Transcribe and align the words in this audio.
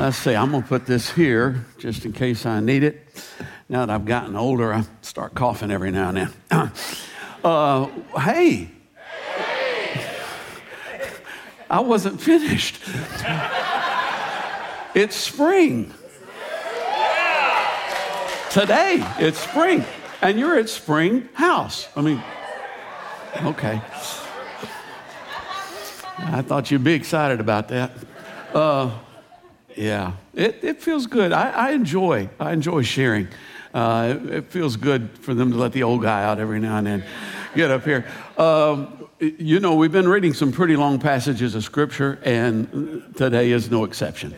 Let's 0.00 0.16
see, 0.16 0.34
I'm 0.34 0.50
going 0.50 0.62
to 0.62 0.68
put 0.68 0.86
this 0.86 1.10
here 1.10 1.66
just 1.76 2.06
in 2.06 2.14
case 2.14 2.46
I 2.46 2.60
need 2.60 2.84
it. 2.84 3.06
Now 3.68 3.84
that 3.84 3.92
I've 3.92 4.06
gotten 4.06 4.34
older, 4.34 4.72
I 4.72 4.84
start 5.02 5.34
coughing 5.34 5.70
every 5.70 5.90
now 5.90 6.08
and 6.08 6.32
then. 6.50 6.72
Uh, 7.42 7.88
hey, 8.18 8.68
I 11.70 11.80
wasn't 11.80 12.20
finished. 12.20 12.82
It's 14.94 15.16
spring. 15.16 15.94
Today, 18.50 19.02
it's 19.18 19.38
spring. 19.38 19.86
And 20.20 20.38
you're 20.38 20.58
at 20.58 20.68
Spring 20.68 21.30
House. 21.32 21.88
I 21.96 22.02
mean, 22.02 22.22
okay. 23.42 23.80
I 26.18 26.42
thought 26.42 26.70
you'd 26.70 26.84
be 26.84 26.92
excited 26.92 27.40
about 27.40 27.68
that. 27.68 27.92
Uh, 28.52 28.90
yeah, 29.76 30.12
it, 30.34 30.62
it 30.62 30.82
feels 30.82 31.06
good. 31.06 31.32
I, 31.32 31.50
I 31.50 31.70
enjoy 31.72 32.28
I 32.38 32.52
enjoy 32.52 32.82
sharing. 32.82 33.28
Uh, 33.72 34.18
it, 34.30 34.46
feels 34.46 34.76
good 34.76 35.10
for 35.20 35.32
them 35.32 35.52
to 35.52 35.56
let 35.56 35.72
the 35.72 35.84
old 35.84 36.02
guy 36.02 36.24
out 36.24 36.40
every 36.40 36.58
now 36.58 36.78
and 36.78 36.86
then 36.86 37.04
get 37.54 37.70
up 37.70 37.84
here. 37.84 38.04
Um, 38.36 39.08
you 39.20 39.60
know, 39.60 39.76
we've 39.76 39.92
been 39.92 40.08
reading 40.08 40.34
some 40.34 40.50
pretty 40.50 40.74
long 40.74 40.98
passages 40.98 41.54
of 41.54 41.62
Scripture, 41.62 42.18
and 42.24 43.14
today 43.16 43.52
is 43.52 43.70
no 43.70 43.84
exception. 43.84 44.34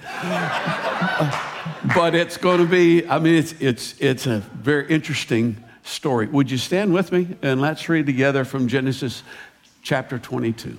but 1.95 2.15
it's 2.15 2.37
going 2.37 2.59
to 2.59 2.67
be, 2.67 3.07
I 3.09 3.19
mean, 3.19 3.37
it's, 3.37 3.55
it's, 3.59 3.99
it's 4.01 4.27
a 4.27 4.41
very 4.41 4.87
interesting 4.89 5.57
story. 5.83 6.27
Would 6.27 6.51
you 6.51 6.59
stand 6.59 6.93
with 6.93 7.11
me 7.11 7.29
and 7.41 7.59
let's 7.59 7.89
read 7.89 8.05
together 8.05 8.45
from 8.45 8.69
Genesis 8.69 9.23
chapter 9.83 10.19
22. 10.19 10.79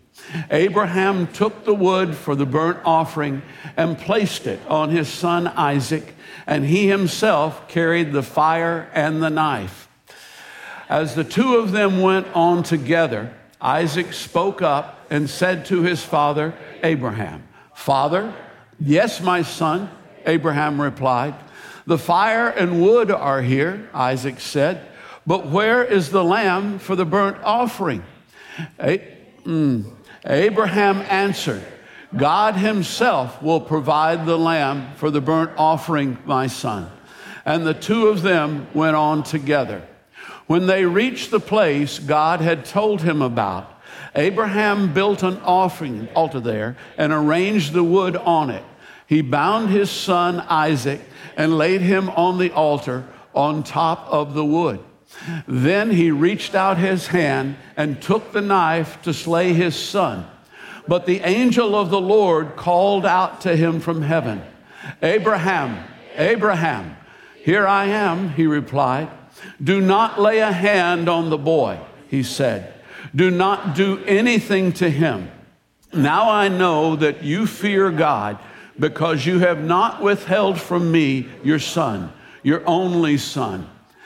Abraham 0.49 1.27
took 1.27 1.65
the 1.65 1.73
wood 1.73 2.15
for 2.15 2.35
the 2.35 2.45
burnt 2.45 2.79
offering 2.85 3.41
and 3.77 3.97
placed 3.97 4.47
it 4.47 4.59
on 4.67 4.89
his 4.89 5.07
son 5.07 5.47
Isaac, 5.47 6.15
and 6.47 6.65
he 6.65 6.87
himself 6.87 7.67
carried 7.67 8.11
the 8.11 8.23
fire 8.23 8.89
and 8.93 9.21
the 9.21 9.29
knife. 9.29 9.87
As 10.89 11.15
the 11.15 11.23
two 11.23 11.55
of 11.55 11.71
them 11.71 12.01
went 12.01 12.27
on 12.35 12.63
together, 12.63 13.33
Isaac 13.61 14.13
spoke 14.13 14.61
up 14.61 15.05
and 15.09 15.29
said 15.29 15.65
to 15.67 15.81
his 15.81 16.03
father 16.03 16.53
Abraham, 16.83 17.47
Father, 17.73 18.33
yes, 18.79 19.21
my 19.21 19.41
son. 19.41 19.89
Abraham 20.25 20.79
replied. 20.79 21.33
The 21.87 21.97
fire 21.97 22.47
and 22.49 22.81
wood 22.81 23.09
are 23.09 23.41
here, 23.41 23.89
Isaac 23.93 24.39
said, 24.39 24.87
but 25.25 25.47
where 25.47 25.83
is 25.83 26.09
the 26.09 26.23
lamb 26.23 26.79
for 26.79 26.95
the 26.95 27.05
burnt 27.05 27.37
offering? 27.43 28.03
Mm. 28.79 29.91
Abraham 30.25 30.97
answered, 31.09 31.63
God 32.15 32.55
himself 32.55 33.41
will 33.41 33.61
provide 33.61 34.25
the 34.25 34.37
lamb 34.37 34.93
for 34.95 35.09
the 35.09 35.21
burnt 35.21 35.51
offering, 35.57 36.17
my 36.25 36.47
son. 36.47 36.91
And 37.45 37.65
the 37.65 37.73
two 37.73 38.07
of 38.07 38.21
them 38.21 38.67
went 38.73 38.95
on 38.95 39.23
together. 39.23 39.81
When 40.47 40.67
they 40.67 40.85
reached 40.85 41.31
the 41.31 41.39
place 41.39 41.97
God 41.97 42.41
had 42.41 42.65
told 42.65 43.01
him 43.01 43.21
about, 43.21 43.81
Abraham 44.15 44.93
built 44.93 45.23
an 45.23 45.37
offering 45.37 46.09
altar 46.09 46.41
there 46.41 46.75
and 46.97 47.13
arranged 47.13 47.71
the 47.73 47.83
wood 47.83 48.17
on 48.17 48.49
it. 48.49 48.63
He 49.07 49.21
bound 49.21 49.69
his 49.69 49.89
son 49.89 50.41
Isaac 50.41 51.01
and 51.37 51.57
laid 51.57 51.81
him 51.81 52.09
on 52.11 52.37
the 52.37 52.51
altar 52.51 53.05
on 53.33 53.63
top 53.63 54.07
of 54.09 54.33
the 54.33 54.45
wood. 54.45 54.83
Then 55.47 55.91
he 55.91 56.11
reached 56.11 56.55
out 56.55 56.77
his 56.77 57.07
hand 57.07 57.55
and 57.77 58.01
took 58.01 58.31
the 58.31 58.41
knife 58.41 59.01
to 59.03 59.13
slay 59.13 59.53
his 59.53 59.75
son. 59.75 60.25
But 60.87 61.05
the 61.05 61.21
angel 61.21 61.75
of 61.75 61.89
the 61.89 62.01
Lord 62.01 62.55
called 62.55 63.05
out 63.05 63.41
to 63.41 63.55
him 63.55 63.79
from 63.79 64.01
heaven, 64.01 64.41
Abraham, 65.01 65.83
Abraham, 66.15 66.97
here 67.43 67.67
I 67.67 67.85
am, 67.85 68.29
he 68.29 68.47
replied. 68.47 69.09
Do 69.63 69.81
not 69.81 70.19
lay 70.19 70.39
a 70.39 70.51
hand 70.51 71.07
on 71.07 71.29
the 71.29 71.37
boy, 71.37 71.79
he 72.09 72.23
said. 72.23 72.73
Do 73.15 73.31
not 73.31 73.75
do 73.75 74.03
anything 74.05 74.71
to 74.73 74.89
him. 74.89 75.29
Now 75.93 76.29
I 76.29 76.47
know 76.47 76.95
that 76.95 77.23
you 77.23 77.45
fear 77.45 77.91
God 77.91 78.39
because 78.79 79.25
you 79.25 79.39
have 79.39 79.63
not 79.63 80.01
withheld 80.01 80.59
from 80.59 80.91
me 80.91 81.27
your 81.43 81.59
son, 81.59 82.11
your 82.43 82.63
only 82.65 83.17
son. 83.17 83.69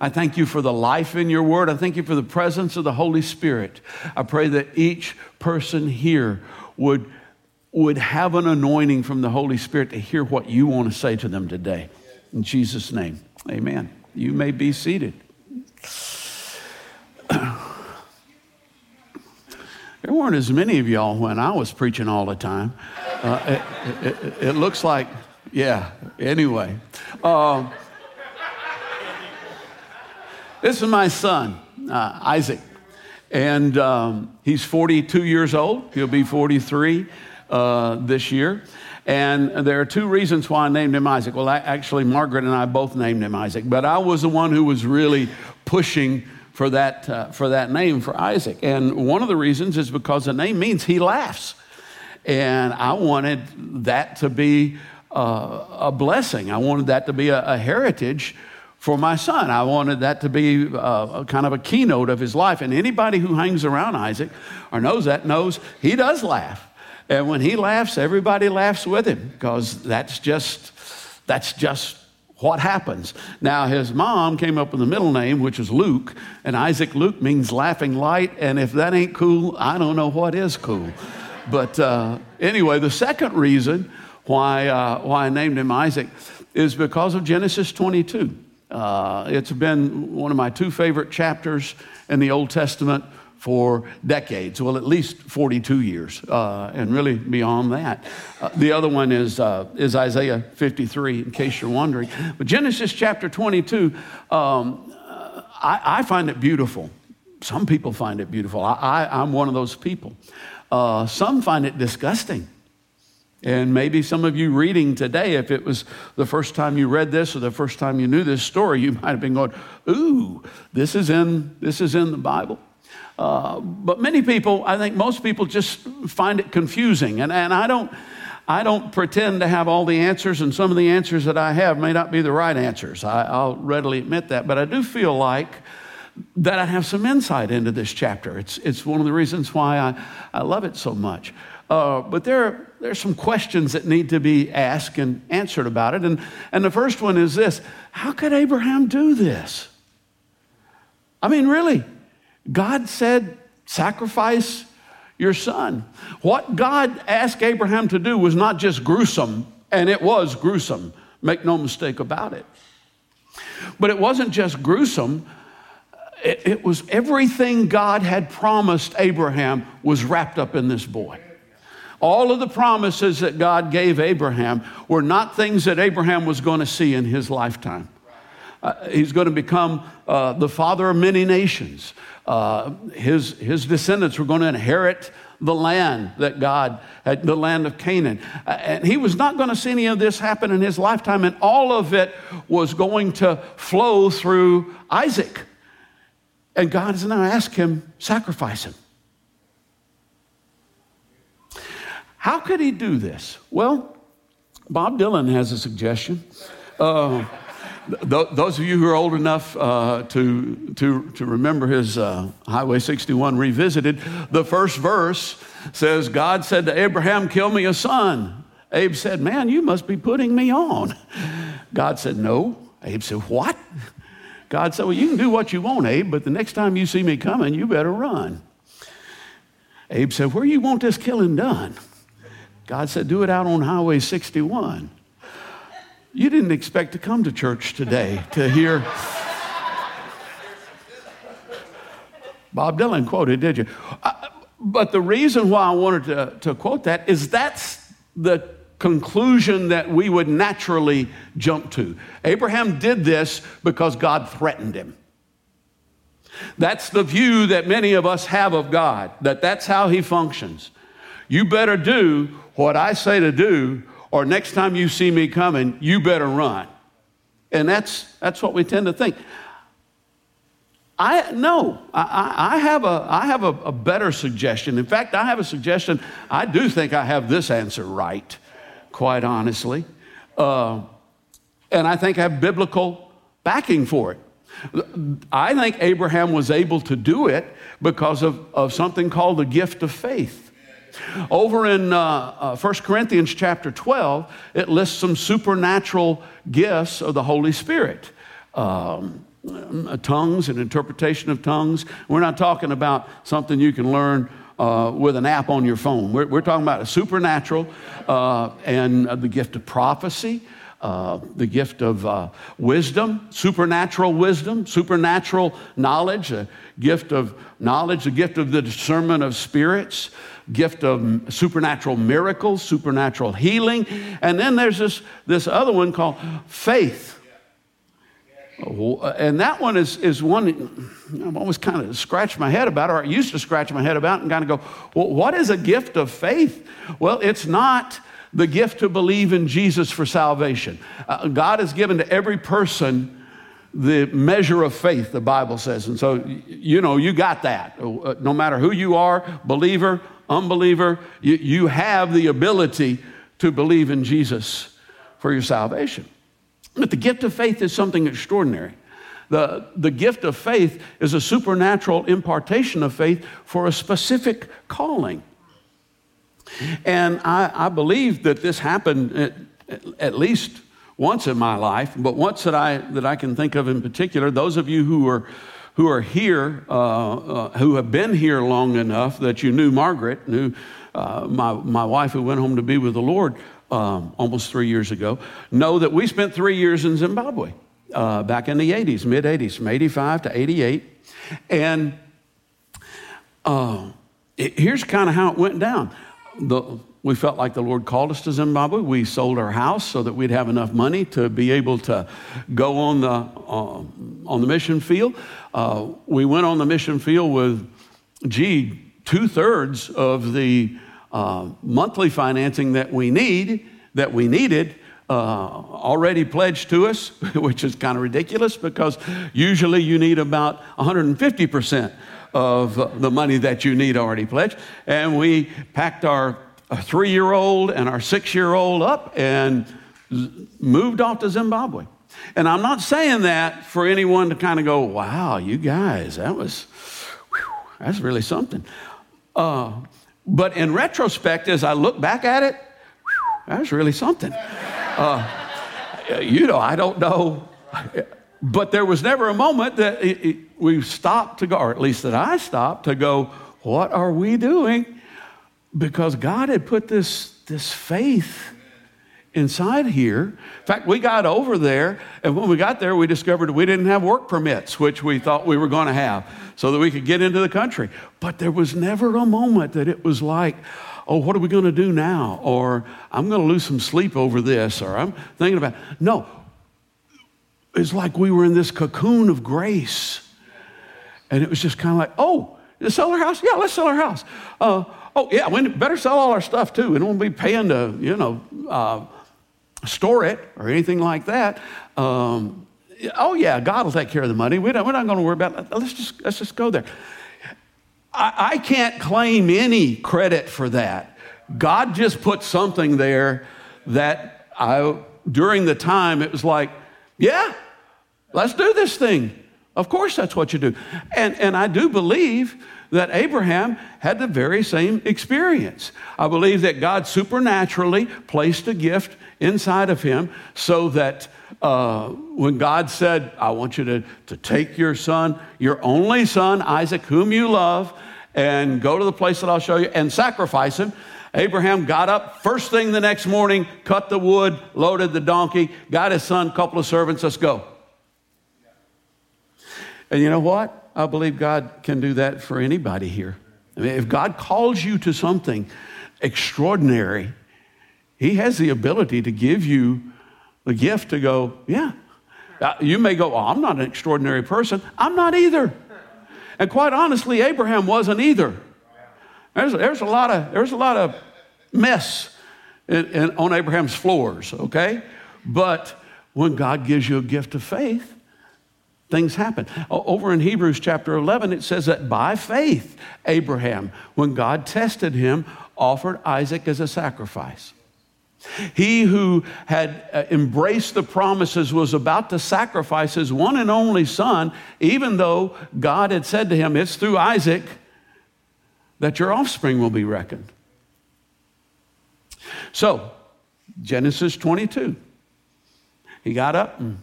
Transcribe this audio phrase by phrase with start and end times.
[0.00, 1.70] I thank you for the life in your word.
[1.70, 3.80] I thank you for the presence of the Holy Spirit.
[4.16, 6.42] I pray that each person here
[6.76, 7.10] would,
[7.72, 11.16] would have an anointing from the Holy Spirit to hear what you want to say
[11.16, 11.88] to them today.
[12.32, 13.20] In Jesus' name,
[13.50, 13.90] amen.
[14.14, 15.14] You may be seated.
[20.02, 22.74] There weren't as many of y'all when I was preaching all the time.
[23.24, 23.60] Uh,
[24.04, 25.08] it, it, it, looks like
[25.50, 26.78] yeah, anyway.
[27.24, 27.68] Uh,
[30.66, 31.56] this is my son,
[31.88, 32.58] uh, Isaac.
[33.30, 35.94] And um, he's 42 years old.
[35.94, 37.06] He'll be 43
[37.48, 38.64] uh, this year.
[39.06, 41.36] And there are two reasons why I named him Isaac.
[41.36, 44.50] Well, I, actually, Margaret and I both named him Isaac, but I was the one
[44.50, 45.28] who was really
[45.64, 48.58] pushing for that, uh, for that name for Isaac.
[48.62, 51.54] And one of the reasons is because the name means he laughs.
[52.24, 54.78] And I wanted that to be
[55.12, 56.50] uh, a blessing.
[56.50, 58.34] I wanted that to be a, a, heritage
[58.78, 59.50] for my son.
[59.50, 62.60] I wanted that to be uh, kind of a keynote of his life.
[62.60, 64.30] And anybody who hangs around Isaac
[64.70, 66.66] or knows that knows he does laugh.
[67.08, 70.72] And when he laughs, everybody laughs with him because that's just,
[71.26, 71.96] that's just
[72.38, 73.14] what happens?
[73.40, 76.14] Now, his mom came up with a middle name, which is Luke,
[76.44, 78.32] and Isaac Luke means laughing light.
[78.38, 80.92] And if that ain't cool, I don't know what is cool.
[81.50, 83.90] But uh, anyway, the second reason
[84.26, 86.08] why, uh, why I named him Isaac
[86.52, 88.36] is because of Genesis 22.
[88.70, 91.74] Uh, it's been one of my two favorite chapters
[92.08, 93.04] in the Old Testament
[93.38, 98.04] for decades, well, at least 42 years, uh, and really beyond that.
[98.40, 102.08] Uh, the other one is, uh, is Isaiah 53, in case you're wondering.
[102.38, 103.94] But Genesis chapter 22,
[104.30, 106.90] um, I, I, find it beautiful.
[107.40, 108.64] Some people find it beautiful.
[108.64, 110.16] I, am one of those people.
[110.72, 112.48] Uh, some find it disgusting.
[113.42, 115.84] And maybe some of you reading today, if it was
[116.16, 118.92] the first time you read this or the first time you knew this story, you
[119.02, 119.52] might have been going,
[119.88, 120.42] "Ooh,
[120.72, 122.58] this is in this is in the Bible."
[123.18, 127.20] Uh, but many people, I think most people just find it confusing.
[127.20, 127.90] And, and I, don't,
[128.46, 131.52] I don't pretend to have all the answers, and some of the answers that I
[131.52, 133.04] have may not be the right answers.
[133.04, 134.46] I, I'll readily admit that.
[134.46, 135.48] But I do feel like
[136.36, 138.38] that I have some insight into this chapter.
[138.38, 141.32] It's, it's one of the reasons why I, I love it so much.
[141.68, 145.94] Uh, but there, there are some questions that need to be asked and answered about
[145.94, 146.02] it.
[146.04, 146.20] And,
[146.52, 149.68] and the first one is this How could Abraham do this?
[151.22, 151.82] I mean, really,
[152.50, 154.64] God said, sacrifice
[155.18, 155.84] your son.
[156.20, 161.44] What God asked Abraham to do was not just gruesome, and it was gruesome, make
[161.44, 162.44] no mistake about it.
[163.80, 165.26] But it wasn't just gruesome,
[166.22, 171.18] it, it was everything God had promised Abraham was wrapped up in this boy.
[172.00, 176.60] All of the promises that God gave Abraham were not things that Abraham was going
[176.60, 177.88] to see in his lifetime.
[178.62, 181.94] Uh, he's going to become uh, the father of many nations.
[182.26, 185.10] Uh, his, his descendants were going to inherit
[185.40, 188.20] the land that God had, the land of Canaan.
[188.46, 191.24] Uh, and he was not going to see any of this happen in his lifetime,
[191.24, 192.14] and all of it
[192.48, 195.40] was going to flow through Isaac.
[196.54, 198.74] And God is now ask him, sacrifice him.
[202.26, 203.38] How could he do this?
[203.52, 203.96] Well,
[204.68, 206.24] Bob Dylan has a suggestion.
[206.76, 207.24] Uh,
[208.02, 212.80] those of you who are old enough uh, to, to, to remember his uh, Highway
[212.80, 214.00] 61 revisited,
[214.32, 215.40] the first verse
[215.72, 218.42] says, God said to Abraham, Kill me a son.
[218.72, 220.96] Abe said, Man, you must be putting me on.
[221.72, 222.58] God said, No.
[222.82, 223.56] Abe said, What?
[224.48, 226.86] God said, Well, you can do what you want, Abe, but the next time you
[226.86, 228.42] see me coming, you better run.
[229.90, 231.76] Abe said, Where you want this killing done?
[232.66, 234.90] God said, Do it out on Highway 61.
[236.12, 238.80] You didn't expect to come to church today to hear
[242.52, 243.66] Bob Dylan quoted, did you?
[244.02, 244.28] Uh,
[244.58, 248.48] but the reason why I wanted to, to quote that is that's the
[248.78, 251.96] conclusion that we would naturally jump to.
[252.24, 254.96] Abraham did this because God threatened him.
[256.58, 260.70] That's the view that many of us have of God, that that's how he functions.
[261.28, 265.78] You better do what I say to do, or next time you see me coming,
[265.80, 266.68] you better run.
[267.52, 269.16] And that's, that's what we tend to think.
[270.98, 274.78] I no, I, I have, a, I have a, a, better suggestion.
[274.78, 276.00] In fact, I have a suggestion.
[276.30, 278.36] I do think I have this answer right,
[278.92, 279.84] quite honestly.
[280.38, 280.80] Uh,
[281.70, 283.12] and I think I have biblical
[283.44, 284.20] backing for it.
[285.30, 287.44] I think Abraham was able to do it
[287.82, 290.45] because of, of something called the gift of faith.
[291.30, 291.98] Over in uh,
[292.38, 298.10] uh, 1 Corinthians chapter 12, it lists some supernatural gifts of the Holy Spirit.
[298.54, 301.84] Um, uh, tongues and interpretation of tongues.
[302.08, 306.12] We're not talking about something you can learn uh, with an app on your phone.
[306.12, 307.66] We're, we're talking about a supernatural
[308.08, 310.42] uh, and the gift of prophecy,
[310.80, 312.28] uh, the gift of uh,
[312.58, 316.46] wisdom, supernatural wisdom, supernatural knowledge, a
[316.78, 320.10] gift of knowledge, the gift of the discernment of spirits,
[320.52, 323.86] gift of supernatural miracles, supernatural healing.
[324.20, 326.16] And then there's this, this other one called
[326.46, 327.18] faith.
[328.58, 330.90] And that one is, is one
[331.26, 333.96] I've always kind of scratched my head about, or I used to scratch my head
[333.96, 336.66] about and kind of go, well, what is a gift of faith?
[336.98, 338.00] Well, it's not
[338.36, 340.78] the gift to believe in Jesus for salvation.
[341.08, 343.24] Uh, God has given to every person
[343.72, 345.88] the measure of faith, the Bible says.
[345.88, 347.78] And so, you know, you got that.
[347.80, 352.98] Uh, no matter who you are, believer, unbeliever, you, you have the ability
[353.38, 354.76] to believe in Jesus
[355.18, 356.06] for your salvation.
[356.74, 358.74] But the gift of faith is something extraordinary.
[359.30, 365.22] The, the gift of faith is a supernatural impartation of faith for a specific calling.
[366.84, 369.34] And I, I believe that this happened at,
[369.98, 370.60] at least
[370.96, 374.30] once in my life, but once that I, that I can think of in particular.
[374.30, 375.28] Those of you who are,
[375.74, 380.26] who are here, uh, uh, who have been here long enough that you knew Margaret,
[380.26, 380.54] knew
[380.94, 383.36] uh, my, my wife who went home to be with the Lord
[383.70, 385.18] um, almost three years ago,
[385.50, 387.52] know that we spent three years in Zimbabwe
[387.92, 390.84] uh, back in the 80s, mid 80s, from 85 to 88.
[391.50, 391.98] And
[393.44, 393.90] uh,
[394.36, 395.94] it, here's kind of how it went down.
[396.40, 398.80] The, we felt like the Lord called us to Zimbabwe.
[398.80, 402.08] We sold our house so that we'd have enough money to be able to
[402.54, 403.82] go on the, uh,
[404.26, 405.14] on the mission field.
[405.54, 407.70] Uh, we went on the mission field with,
[408.26, 410.76] gee, two thirds of the
[411.12, 414.74] uh, monthly financing that we need, that we needed,
[415.08, 418.98] uh, already pledged to us, which is kind of ridiculous because
[419.32, 421.92] usually you need about 150%
[422.36, 424.58] of the money that you need already pledged.
[424.86, 426.36] And we packed our
[426.82, 429.64] three year old and our six year old up and
[430.60, 431.86] moved off to Zimbabwe.
[432.34, 436.36] And I'm not saying that for anyone to kind of go, wow, you guys, that
[436.36, 436.64] was,
[437.30, 438.62] whew, that's really something.
[439.34, 439.72] Uh,
[440.26, 444.32] but in retrospect, as I look back at it, whew, that's really something.
[444.32, 445.26] Uh,
[446.20, 447.48] you know, I don't know.
[448.42, 451.80] But there was never a moment that it, it, we stopped to go, or at
[451.80, 453.30] least that I stopped to go,
[453.62, 455.00] what are we doing?
[455.76, 458.52] Because God had put this, this faith
[459.34, 460.22] inside here.
[460.60, 463.86] In fact, we got over there, and when we got there, we discovered we didn't
[463.86, 466.26] have work permits, which we thought we were going to have,
[466.56, 467.90] so that we could get into the country.
[468.18, 470.56] But there was never a moment that it was like,
[471.06, 472.40] oh, what are we going to do now?
[472.42, 475.74] Or I'm going to lose some sleep over this, or I'm thinking about.
[476.00, 476.26] No.
[477.76, 480.26] It's like we were in this cocoon of grace.
[481.30, 482.56] And it was just kind of like, oh,
[482.88, 483.42] sell our house?
[483.42, 484.24] Yeah, let's sell our house.
[484.60, 486.90] Uh, oh, yeah, we better sell all our stuff too.
[486.90, 489.04] We don't be paying to, you know, uh,
[489.86, 491.60] store it or anything like that.
[491.96, 492.66] Um,
[493.16, 494.58] oh, yeah, God will take care of the money.
[494.58, 495.66] We we're not going to worry about it.
[495.70, 496.84] Let's just, let's just go there.
[498.14, 501.18] I, I can't claim any credit for that.
[501.58, 503.46] God just put something there
[503.86, 504.96] that I,
[505.30, 506.70] during the time, it was like,
[507.18, 507.52] yeah,
[508.32, 509.42] let's do this thing.
[509.76, 510.74] Of course, that's what you do.
[511.14, 512.56] And, and I do believe
[512.90, 515.92] that Abraham had the very same experience.
[516.18, 521.28] I believe that God supernaturally placed a gift inside of him so that
[521.60, 526.62] uh, when God said, I want you to, to take your son, your only son,
[526.62, 527.92] Isaac, whom you love,
[528.34, 530.92] and go to the place that I'll show you and sacrifice him.
[531.34, 536.12] Abraham got up first thing the next morning, cut the wood, loaded the donkey, got
[536.12, 537.75] his son, couple of servants, let's go.
[540.10, 540.90] And you know what?
[540.94, 543.36] I believe God can do that for anybody here.
[543.76, 545.68] I mean, if God calls you to something
[546.20, 547.32] extraordinary,
[548.16, 550.02] He has the ability to give you
[550.64, 551.92] the gift to go, yeah.
[552.60, 554.80] Uh, you may go, I'm not an extraordinary person.
[554.96, 555.72] I'm not either.
[556.58, 558.56] And quite honestly, Abraham wasn't either.
[559.54, 561.14] There's, there's, a, lot of, there's a lot of
[561.72, 562.34] mess
[562.88, 565.02] in, in, on Abraham's floors, okay?
[565.44, 565.94] But
[566.32, 568.15] when God gives you a gift of faith,
[569.10, 569.66] things happen.
[569.90, 575.44] Over in Hebrews chapter 11, it says that by faith, Abraham, when God tested him,
[575.76, 577.72] offered Isaac as a sacrifice.
[578.74, 584.04] He who had uh, embraced the promises was about to sacrifice his one and only
[584.04, 587.62] son, even though God had said to him, It's through Isaac
[589.00, 590.46] that your offspring will be reckoned.
[592.72, 593.10] So,
[593.82, 594.96] Genesis 22.
[596.22, 596.98] He got up and